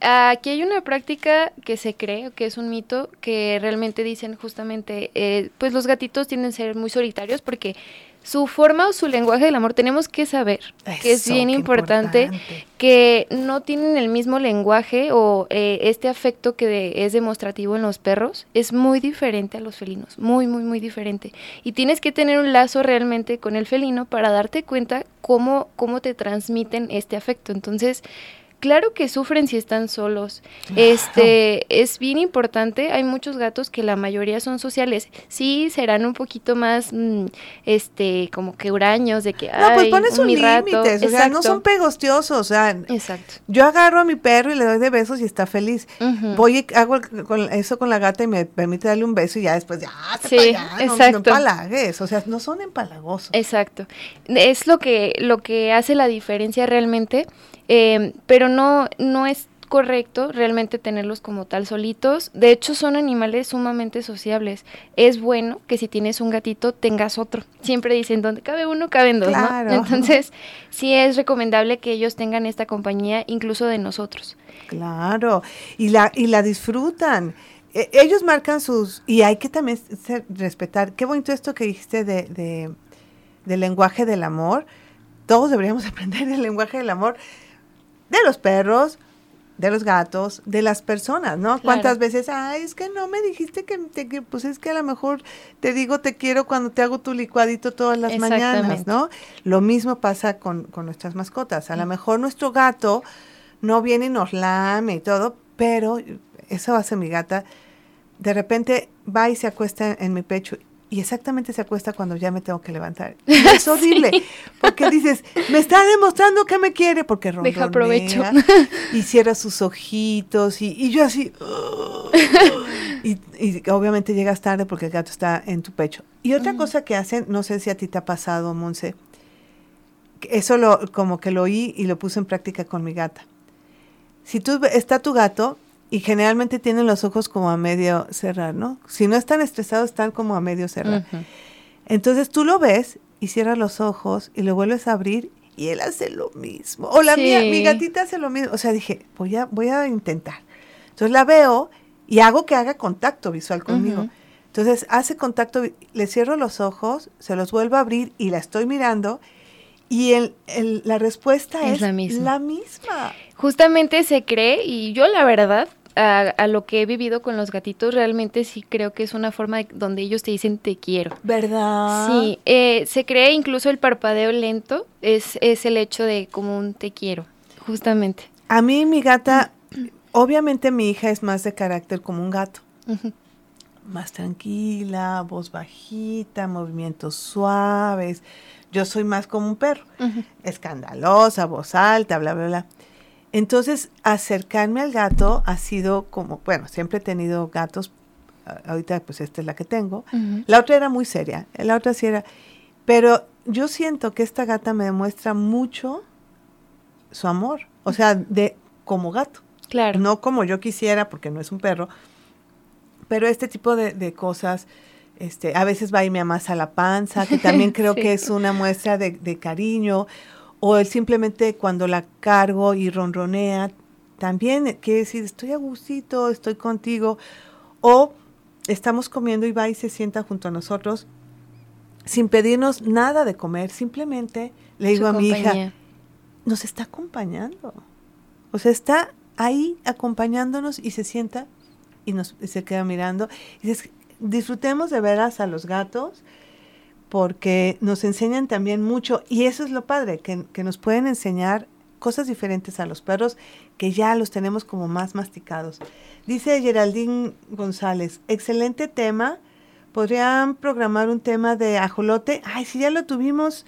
Aquí 0.00 0.48
hay 0.48 0.62
una 0.62 0.80
práctica 0.80 1.52
que 1.62 1.76
se 1.76 1.94
cree, 1.94 2.30
que 2.30 2.46
es 2.46 2.56
un 2.56 2.70
mito, 2.70 3.10
que 3.20 3.58
realmente 3.60 4.02
dicen 4.02 4.34
justamente, 4.34 5.10
eh, 5.14 5.50
pues 5.58 5.74
los 5.74 5.86
gatitos 5.86 6.26
tienden 6.26 6.50
a 6.50 6.52
ser 6.52 6.74
muy 6.74 6.88
solitarios 6.88 7.42
porque 7.42 7.76
su 8.22 8.46
forma 8.46 8.88
o 8.88 8.92
su 8.92 9.08
lenguaje 9.08 9.46
del 9.46 9.54
amor 9.54 9.72
tenemos 9.74 10.06
que 10.08 10.26
saber, 10.26 10.60
que 11.02 11.12
es 11.12 11.28
bien 11.28 11.48
importante, 11.50 12.24
importante. 12.24 12.66
que 12.76 13.26
no 13.30 13.62
tienen 13.62 13.96
el 13.96 14.08
mismo 14.08 14.38
lenguaje 14.38 15.08
o 15.10 15.46
eh, 15.50 15.78
este 15.82 16.08
afecto 16.08 16.54
que 16.54 16.66
de- 16.66 17.04
es 17.06 17.12
demostrativo 17.14 17.76
en 17.76 17.82
los 17.82 17.98
perros 17.98 18.46
es 18.52 18.72
muy 18.74 19.00
diferente 19.00 19.56
a 19.56 19.60
los 19.60 19.76
felinos, 19.76 20.18
muy, 20.18 20.46
muy, 20.46 20.62
muy 20.62 20.80
diferente. 20.80 21.32
Y 21.64 21.72
tienes 21.72 22.00
que 22.00 22.12
tener 22.12 22.38
un 22.38 22.52
lazo 22.52 22.82
realmente 22.82 23.38
con 23.38 23.56
el 23.56 23.66
felino 23.66 24.04
para 24.04 24.30
darte 24.30 24.62
cuenta 24.64 25.04
cómo, 25.22 25.68
cómo 25.76 26.00
te 26.00 26.12
transmiten 26.14 26.88
este 26.90 27.16
afecto. 27.16 27.52
Entonces, 27.52 28.02
Claro 28.60 28.92
que 28.92 29.08
sufren 29.08 29.48
si 29.48 29.56
están 29.56 29.88
solos. 29.88 30.42
Este 30.76 31.64
es 31.70 31.98
bien 31.98 32.18
importante. 32.18 32.92
Hay 32.92 33.04
muchos 33.04 33.36
gatos 33.38 33.70
que 33.70 33.82
la 33.82 33.96
mayoría 33.96 34.38
son 34.40 34.58
sociales. 34.58 35.08
Sí, 35.28 35.70
serán 35.70 36.04
un 36.04 36.12
poquito 36.14 36.56
más, 36.56 36.92
mm, 36.92 37.26
este, 37.64 38.28
como 38.32 38.56
que 38.56 38.70
huraños 38.70 39.24
de 39.24 39.32
que. 39.32 39.46
No, 39.46 39.52
pues 39.74 39.84
"Ay, 39.86 39.90
pones 39.90 40.14
un 40.14 40.20
un 40.20 40.26
mi 40.26 40.36
rato". 40.36 40.66
límites. 40.66 41.02
O 41.02 41.08
sea, 41.08 41.20
no 41.28 41.38
Exacto. 41.38 41.42
son 41.42 41.62
pegostiosos. 41.62 42.38
O 42.38 42.44
sea, 42.44 42.70
Exacto. 42.88 43.34
yo 43.48 43.64
agarro 43.64 44.00
a 44.00 44.04
mi 44.04 44.16
perro 44.16 44.52
y 44.52 44.56
le 44.56 44.64
doy 44.64 44.78
de 44.78 44.90
besos 44.90 45.20
y 45.20 45.24
está 45.24 45.46
feliz. 45.46 45.88
Voy 46.36 46.58
y 46.58 46.74
hago 46.74 46.96
el- 46.96 47.24
con- 47.24 47.50
eso 47.52 47.78
con 47.78 47.88
la 47.88 47.98
gata 47.98 48.24
y 48.24 48.26
me 48.26 48.44
permite 48.44 48.88
darle 48.88 49.04
un 49.04 49.14
beso 49.14 49.38
y 49.38 49.42
ya 49.42 49.54
después, 49.54 49.80
ya, 49.80 49.88
Sí, 50.22 50.38
sí, 50.38 50.48
allá, 50.50 50.68
no- 50.80 50.86
no, 50.86 50.92
exacto. 50.92 51.16
empalagues. 51.18 52.00
O 52.00 52.06
sea, 52.06 52.22
no 52.26 52.40
son 52.40 52.60
empalagosos. 52.60 53.30
Exacto. 53.32 53.86
Es 54.26 54.66
lo 54.66 54.78
que, 54.78 55.14
lo 55.18 55.38
que 55.38 55.72
hace 55.72 55.94
la 55.94 56.06
diferencia 56.08 56.66
realmente, 56.66 57.26
eh, 57.70 58.12
pero 58.26 58.48
no, 58.48 58.88
no 58.98 59.26
es 59.26 59.46
correcto 59.68 60.32
realmente 60.32 60.80
tenerlos 60.80 61.20
como 61.20 61.44
tal 61.44 61.64
solitos. 61.64 62.32
De 62.34 62.50
hecho, 62.50 62.74
son 62.74 62.96
animales 62.96 63.46
sumamente 63.46 64.02
sociables. 64.02 64.64
Es 64.96 65.20
bueno 65.20 65.60
que 65.68 65.78
si 65.78 65.86
tienes 65.86 66.20
un 66.20 66.30
gatito, 66.30 66.74
tengas 66.74 67.18
otro. 67.18 67.44
Siempre 67.60 67.94
dicen, 67.94 68.20
donde 68.20 68.42
cabe 68.42 68.66
uno, 68.66 68.90
caben 68.90 69.20
dos, 69.20 69.28
Claro. 69.28 69.70
¿no? 69.70 69.76
Entonces, 69.76 70.32
sí 70.70 70.92
es 70.92 71.14
recomendable 71.16 71.78
que 71.78 71.92
ellos 71.92 72.16
tengan 72.16 72.46
esta 72.46 72.66
compañía, 72.66 73.22
incluso 73.28 73.64
de 73.66 73.78
nosotros. 73.78 74.36
Claro, 74.66 75.42
y 75.78 75.90
la, 75.90 76.10
y 76.16 76.26
la 76.26 76.42
disfrutan. 76.42 77.34
E- 77.72 77.90
ellos 77.92 78.24
marcan 78.24 78.60
sus, 78.60 79.04
y 79.06 79.22
hay 79.22 79.36
que 79.36 79.48
también 79.48 79.78
ser- 79.78 80.24
respetar, 80.30 80.94
qué 80.94 81.04
bonito 81.04 81.32
esto 81.32 81.54
que 81.54 81.62
dijiste 81.64 82.04
de, 82.04 82.24
de, 82.24 82.72
del 83.44 83.60
lenguaje 83.60 84.04
del 84.04 84.24
amor. 84.24 84.66
Todos 85.26 85.50
deberíamos 85.50 85.86
aprender 85.86 86.28
el 86.28 86.42
lenguaje 86.42 86.78
del 86.78 86.90
amor 86.90 87.16
de 88.10 88.18
los 88.24 88.38
perros, 88.38 88.98
de 89.60 89.70
los 89.70 89.84
gatos, 89.84 90.40
de 90.46 90.62
las 90.62 90.80
personas, 90.80 91.38
¿no? 91.38 91.60
¿Cuántas 91.60 91.98
veces, 91.98 92.30
ay, 92.30 92.62
es 92.62 92.74
que 92.74 92.88
no 92.88 93.08
me 93.08 93.20
dijiste 93.20 93.64
que, 93.64 93.76
te, 93.76 94.08
que 94.08 94.22
pues 94.22 94.46
es 94.46 94.58
que 94.58 94.70
a 94.70 94.74
lo 94.74 94.82
mejor 94.82 95.22
te 95.60 95.74
digo 95.74 96.00
te 96.00 96.16
quiero 96.16 96.46
cuando 96.46 96.70
te 96.70 96.80
hago 96.80 96.98
tu 97.00 97.12
licuadito 97.12 97.72
todas 97.72 97.98
las 97.98 98.16
mañanas. 98.18 98.86
¿no? 98.86 99.10
Lo 99.44 99.60
mismo 99.60 99.96
pasa 99.96 100.38
con, 100.38 100.64
con 100.64 100.86
nuestras 100.86 101.14
mascotas. 101.14 101.70
A 101.70 101.76
lo 101.76 101.84
mejor 101.84 102.20
nuestro 102.20 102.52
gato 102.52 103.02
no 103.60 103.82
viene 103.82 104.06
y 104.06 104.08
nos 104.08 104.32
lame 104.32 104.94
y 104.94 105.00
todo, 105.00 105.36
pero 105.56 105.98
eso 106.48 106.74
hace 106.74 106.96
mi 106.96 107.10
gata. 107.10 107.44
De 108.18 108.32
repente 108.32 108.88
va 109.14 109.28
y 109.28 109.36
se 109.36 109.46
acuesta 109.46 109.94
en 109.98 110.14
mi 110.14 110.22
pecho 110.22 110.56
y 110.90 110.98
exactamente 111.00 111.52
se 111.52 111.62
acuesta 111.62 111.92
cuando 111.92 112.16
ya 112.16 112.30
me 112.32 112.40
tengo 112.40 112.60
que 112.60 112.72
levantar. 112.72 113.16
Y 113.26 113.34
es 113.34 113.66
horrible, 113.68 114.10
porque 114.60 114.90
dices, 114.90 115.24
me 115.50 115.58
está 115.58 115.84
demostrando 115.84 116.44
que 116.44 116.58
me 116.58 116.72
quiere, 116.72 117.04
porque 117.04 117.32
Deja 117.32 117.70
provecho. 117.70 118.22
y 118.92 119.02
cierra 119.02 119.34
sus 119.34 119.62
ojitos 119.62 120.60
y, 120.60 120.74
y 120.76 120.90
yo 120.90 121.04
así... 121.04 121.32
y, 123.04 123.18
y 123.38 123.70
obviamente 123.70 124.14
llegas 124.14 124.40
tarde 124.40 124.66
porque 124.66 124.86
el 124.86 124.92
gato 124.92 125.10
está 125.10 125.42
en 125.46 125.62
tu 125.62 125.72
pecho. 125.72 126.02
Y 126.22 126.34
otra 126.34 126.56
cosa 126.56 126.84
que 126.84 126.96
hacen, 126.96 127.24
no 127.28 127.42
sé 127.42 127.60
si 127.60 127.70
a 127.70 127.76
ti 127.76 127.88
te 127.88 127.96
ha 127.96 128.04
pasado, 128.04 128.52
Monse, 128.52 128.94
eso 130.28 130.58
lo, 130.58 130.90
como 130.92 131.18
que 131.18 131.30
lo 131.30 131.42
oí 131.42 131.72
y 131.76 131.84
lo 131.84 131.98
puse 131.98 132.18
en 132.18 132.26
práctica 132.26 132.64
con 132.64 132.84
mi 132.84 132.92
gata. 132.92 133.24
Si 134.24 134.40
tú 134.40 134.60
está 134.70 134.98
tu 134.98 135.12
gato 135.12 135.56
y 135.90 136.00
generalmente 136.00 136.58
tienen 136.58 136.86
los 136.86 137.02
ojos 137.04 137.28
como 137.28 137.50
a 137.50 137.56
medio 137.56 138.06
cerrar, 138.10 138.54
¿no? 138.54 138.78
Si 138.88 139.06
no 139.08 139.16
están 139.16 139.40
estresados, 139.40 139.90
están 139.90 140.10
como 140.12 140.36
a 140.36 140.40
medio 140.40 140.68
cerrar. 140.68 141.04
Entonces 141.86 142.28
tú 142.30 142.44
lo 142.44 142.58
ves 142.58 142.98
y 143.18 143.28
cierras 143.28 143.58
los 143.58 143.80
ojos 143.80 144.30
y 144.34 144.42
lo 144.42 144.54
vuelves 144.54 144.86
a 144.88 144.92
abrir 144.92 145.30
y 145.56 145.68
él 145.68 145.80
hace 145.80 146.10
lo 146.10 146.30
mismo. 146.34 146.88
O 146.88 147.02
la 147.02 147.16
mía, 147.16 147.40
mi 147.50 147.62
gatita 147.62 148.02
hace 148.02 148.18
lo 148.18 148.30
mismo. 148.30 148.52
O 148.52 148.58
sea, 148.58 148.72
dije, 148.72 149.04
voy 149.18 149.36
a, 149.36 149.46
voy 149.46 149.68
a 149.68 149.86
intentar. 149.86 150.40
Entonces 150.90 151.10
la 151.10 151.24
veo 151.24 151.70
y 152.06 152.20
hago 152.20 152.46
que 152.46 152.54
haga 152.54 152.74
contacto 152.74 153.30
visual 153.32 153.64
conmigo. 153.64 154.08
Entonces 154.46 154.86
hace 154.88 155.16
contacto, 155.16 155.62
le 155.92 156.06
cierro 156.06 156.36
los 156.36 156.60
ojos, 156.60 157.10
se 157.18 157.36
los 157.36 157.50
vuelvo 157.52 157.76
a 157.76 157.80
abrir 157.80 158.12
y 158.18 158.30
la 158.30 158.38
estoy 158.38 158.66
mirando 158.66 159.20
y 159.88 160.12
el, 160.12 160.34
el- 160.46 160.82
la 160.84 160.98
respuesta 160.98 161.66
es, 161.66 161.74
Es 161.74 161.80
la 161.80 161.92
misma. 161.92 162.24
la 162.24 162.38
misma. 162.38 163.12
Justamente 163.36 164.02
se 164.04 164.24
cree, 164.24 164.64
y 164.64 164.92
yo 164.92 165.06
la 165.08 165.24
verdad, 165.24 165.68
a, 165.96 166.20
a 166.36 166.46
lo 166.46 166.64
que 166.66 166.82
he 166.82 166.86
vivido 166.86 167.22
con 167.22 167.36
los 167.36 167.50
gatitos, 167.50 167.94
realmente 167.94 168.44
sí 168.44 168.62
creo 168.62 168.92
que 168.92 169.02
es 169.02 169.14
una 169.14 169.32
forma 169.32 169.58
de- 169.58 169.68
donde 169.72 170.02
ellos 170.02 170.22
te 170.22 170.30
dicen 170.30 170.58
te 170.58 170.76
quiero. 170.76 171.16
¿Verdad? 171.22 172.06
Sí, 172.06 172.38
eh, 172.46 172.84
se 172.86 173.04
cree 173.04 173.32
incluso 173.32 173.70
el 173.70 173.78
parpadeo 173.78 174.32
lento, 174.32 174.86
es, 175.02 175.38
es 175.40 175.66
el 175.66 175.76
hecho 175.76 176.04
de 176.04 176.28
como 176.30 176.56
un 176.58 176.74
te 176.74 176.92
quiero, 176.92 177.26
justamente. 177.66 178.24
A 178.48 178.62
mí 178.62 178.86
mi 178.86 179.00
gata, 179.02 179.52
obviamente 180.12 180.70
mi 180.70 180.90
hija 180.90 181.10
es 181.10 181.22
más 181.22 181.42
de 181.42 181.54
carácter 181.54 182.00
como 182.00 182.22
un 182.22 182.30
gato. 182.30 182.60
Más 183.86 184.12
tranquila, 184.12 185.22
voz 185.26 185.50
bajita, 185.50 186.46
movimientos 186.46 187.14
suaves. 187.16 188.22
Yo 188.72 188.84
soy 188.84 189.02
más 189.04 189.26
como 189.26 189.48
un 189.48 189.56
perro, 189.56 189.84
escandalosa, 190.44 191.46
voz 191.46 191.74
alta, 191.74 192.18
bla, 192.18 192.34
bla, 192.34 192.46
bla. 192.46 192.66
Entonces, 193.32 193.90
acercarme 194.02 194.80
al 194.80 194.90
gato 194.92 195.42
ha 195.46 195.56
sido 195.56 196.06
como, 196.10 196.40
bueno, 196.44 196.66
siempre 196.68 196.98
he 196.98 197.00
tenido 197.00 197.48
gatos, 197.48 197.92
ahorita 198.66 199.00
pues 199.00 199.20
esta 199.20 199.40
es 199.40 199.46
la 199.46 199.54
que 199.54 199.64
tengo. 199.64 200.04
La 200.46 200.58
otra 200.60 200.76
era 200.76 200.88
muy 200.88 201.04
seria, 201.04 201.46
la 201.54 201.76
otra 201.76 201.94
sí 201.94 202.06
era, 202.06 202.24
pero 202.84 203.26
yo 203.46 203.68
siento 203.68 204.12
que 204.12 204.22
esta 204.24 204.44
gata 204.44 204.74
me 204.74 204.84
demuestra 204.84 205.32
mucho 205.34 206.02
su 207.12 207.28
amor, 207.28 207.60
o 207.84 207.92
sea, 207.92 208.14
de 208.16 208.56
como 208.84 209.12
gato. 209.12 209.40
Claro. 209.68 210.00
No 210.00 210.20
como 210.20 210.42
yo 210.42 210.58
quisiera, 210.58 211.08
porque 211.08 211.30
no 211.30 211.40
es 211.40 211.52
un 211.52 211.58
perro, 211.60 211.88
pero 213.06 213.28
este 213.28 213.46
tipo 213.46 213.76
de, 213.76 213.92
de 213.92 214.12
cosas, 214.12 214.66
este, 215.20 215.54
a 215.56 215.62
veces 215.64 215.94
va 215.94 216.04
y 216.04 216.10
me 216.10 216.18
amasa 216.18 216.56
la 216.56 216.70
panza, 216.72 217.26
que 217.26 217.38
también 217.38 217.70
creo 217.72 217.94
Sí. 217.94 218.00
que 218.02 218.12
es 218.12 218.28
una 218.30 218.52
muestra 218.52 218.98
de, 218.98 219.12
de 219.12 219.38
cariño, 219.38 220.08
o 220.60 220.76
el 220.76 220.86
simplemente 220.86 221.56
cuando 221.56 221.86
la 221.86 222.04
cargo 222.20 222.74
y 222.74 222.90
ronronea, 222.90 223.70
también 224.18 224.78
quiere 224.80 225.00
decir, 225.00 225.24
estoy 225.24 225.52
a 225.52 225.56
gustito, 225.56 226.28
estoy 226.28 226.54
contigo, 226.54 227.18
o 227.80 228.12
estamos 228.68 229.08
comiendo 229.08 229.46
y 229.46 229.52
va 229.52 229.68
y 229.68 229.74
se 229.74 229.88
sienta 229.88 230.22
junto 230.22 230.48
a 230.48 230.50
nosotros 230.50 231.06
sin 232.04 232.28
pedirnos 232.28 232.82
nada 232.82 233.24
de 233.24 233.34
comer, 233.36 233.70
simplemente 233.70 234.52
le 234.78 234.88
Su 234.88 234.94
digo 234.94 235.06
a 235.06 235.12
mi 235.12 235.28
hija, 235.28 235.72
nos 236.44 236.64
está 236.64 236.84
acompañando. 236.84 237.74
O 238.52 238.58
sea, 238.58 238.72
está 238.72 239.12
ahí 239.36 239.78
acompañándonos 239.84 240.78
y 240.78 240.90
se 240.90 241.04
sienta 241.04 241.46
y 242.04 242.12
nos 242.12 242.36
y 242.40 242.48
se 242.48 242.64
queda 242.64 242.84
mirando. 242.84 243.28
Y 243.62 243.68
dices, 243.68 243.90
disfrutemos 244.18 244.90
de 244.90 245.00
veras 245.00 245.40
a 245.40 245.46
los 245.46 245.66
gatos 245.66 246.22
porque 247.10 247.76
nos 247.82 248.04
enseñan 248.04 248.48
también 248.48 248.82
mucho 248.82 249.22
y 249.28 249.44
eso 249.44 249.64
es 249.64 249.70
lo 249.70 249.84
padre, 249.84 250.18
que, 250.18 250.46
que 250.52 250.64
nos 250.64 250.78
pueden 250.78 251.06
enseñar 251.06 251.66
cosas 251.98 252.26
diferentes 252.26 252.80
a 252.80 252.86
los 252.86 253.02
perros 253.02 253.36
que 253.76 253.92
ya 253.92 254.14
los 254.14 254.30
tenemos 254.30 254.64
como 254.64 254.88
más 254.88 255.14
masticados. 255.14 255.80
Dice 256.26 256.62
Geraldine 256.62 257.34
González, 257.50 258.20
excelente 258.28 258.88
tema. 258.88 259.38
¿Podrían 259.92 260.54
programar 260.54 261.08
un 261.08 261.20
tema 261.20 261.56
de 261.56 261.76
ajolote? 261.76 262.42
Ay, 262.44 262.64
si 262.64 262.78
ya 262.78 262.90
lo 262.90 263.04
tuvimos 263.04 263.66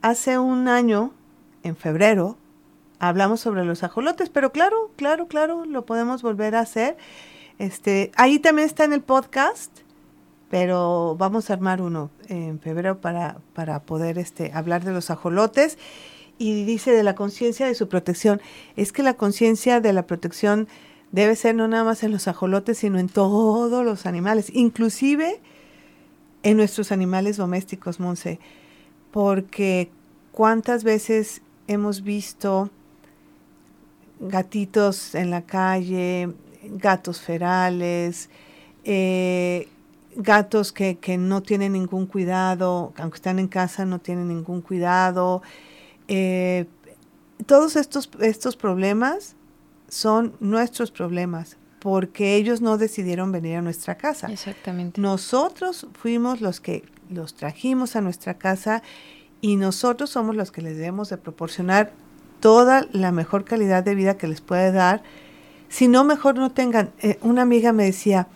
hace 0.00 0.38
un 0.38 0.68
año, 0.68 1.12
en 1.62 1.76
febrero, 1.76 2.36
hablamos 2.98 3.40
sobre 3.40 3.64
los 3.64 3.82
ajolotes, 3.82 4.28
pero 4.28 4.52
claro, 4.52 4.90
claro, 4.96 5.26
claro, 5.26 5.64
lo 5.64 5.84
podemos 5.84 6.22
volver 6.22 6.54
a 6.54 6.60
hacer. 6.60 6.96
Este, 7.58 8.12
ahí 8.16 8.38
también 8.38 8.66
está 8.66 8.84
en 8.84 8.92
el 8.92 9.02
podcast, 9.02 9.72
pero 10.50 11.16
vamos 11.18 11.50
a 11.50 11.54
armar 11.54 11.82
uno 11.82 12.10
en 12.28 12.58
febrero 12.60 13.00
para, 13.00 13.38
para 13.54 13.80
poder 13.80 14.18
este, 14.18 14.50
hablar 14.54 14.84
de 14.84 14.92
los 14.92 15.10
ajolotes. 15.10 15.78
Y 16.38 16.64
dice 16.64 16.92
de 16.92 17.02
la 17.02 17.14
conciencia 17.14 17.66
de 17.66 17.74
su 17.74 17.88
protección. 17.88 18.40
Es 18.76 18.92
que 18.92 19.02
la 19.02 19.14
conciencia 19.14 19.80
de 19.80 19.92
la 19.92 20.06
protección 20.06 20.68
debe 21.10 21.36
ser 21.36 21.54
no 21.54 21.66
nada 21.68 21.84
más 21.84 22.02
en 22.02 22.12
los 22.12 22.28
ajolotes, 22.28 22.78
sino 22.78 22.98
en 22.98 23.08
todos 23.08 23.84
los 23.84 24.06
animales, 24.06 24.50
inclusive 24.54 25.40
en 26.42 26.56
nuestros 26.56 26.92
animales 26.92 27.36
domésticos, 27.36 27.98
Monse. 27.98 28.38
Porque 29.10 29.90
cuántas 30.32 30.84
veces 30.84 31.42
hemos 31.66 32.02
visto 32.02 32.70
gatitos 34.20 35.14
en 35.14 35.30
la 35.30 35.42
calle, 35.42 36.32
gatos 36.62 37.20
ferales, 37.20 38.30
eh, 38.84 39.68
gatos 40.18 40.72
que, 40.72 40.98
que 40.98 41.16
no 41.16 41.42
tienen 41.42 41.72
ningún 41.72 42.06
cuidado, 42.06 42.92
aunque 42.98 43.16
están 43.16 43.38
en 43.38 43.48
casa, 43.48 43.84
no 43.86 44.00
tienen 44.00 44.28
ningún 44.28 44.60
cuidado. 44.60 45.42
Eh, 46.08 46.66
todos 47.46 47.76
estos, 47.76 48.10
estos 48.20 48.56
problemas 48.56 49.36
son 49.88 50.34
nuestros 50.40 50.90
problemas 50.90 51.56
porque 51.78 52.34
ellos 52.34 52.60
no 52.60 52.76
decidieron 52.76 53.30
venir 53.30 53.56
a 53.56 53.62
nuestra 53.62 53.96
casa. 53.96 54.26
Exactamente. 54.26 55.00
Nosotros 55.00 55.86
fuimos 55.94 56.40
los 56.40 56.60
que 56.60 56.84
los 57.08 57.34
trajimos 57.34 57.94
a 57.94 58.00
nuestra 58.00 58.34
casa 58.34 58.82
y 59.40 59.54
nosotros 59.54 60.10
somos 60.10 60.34
los 60.34 60.50
que 60.50 60.62
les 60.62 60.76
debemos 60.76 61.10
de 61.10 61.16
proporcionar 61.16 61.92
toda 62.40 62.86
la 62.90 63.12
mejor 63.12 63.44
calidad 63.44 63.84
de 63.84 63.94
vida 63.94 64.16
que 64.16 64.26
les 64.26 64.40
puede 64.40 64.72
dar. 64.72 65.04
Si 65.68 65.86
no, 65.86 66.02
mejor 66.02 66.34
no 66.34 66.50
tengan. 66.50 66.90
Eh, 67.00 67.18
una 67.22 67.42
amiga 67.42 67.72
me 67.72 67.84
decía, 67.84 68.26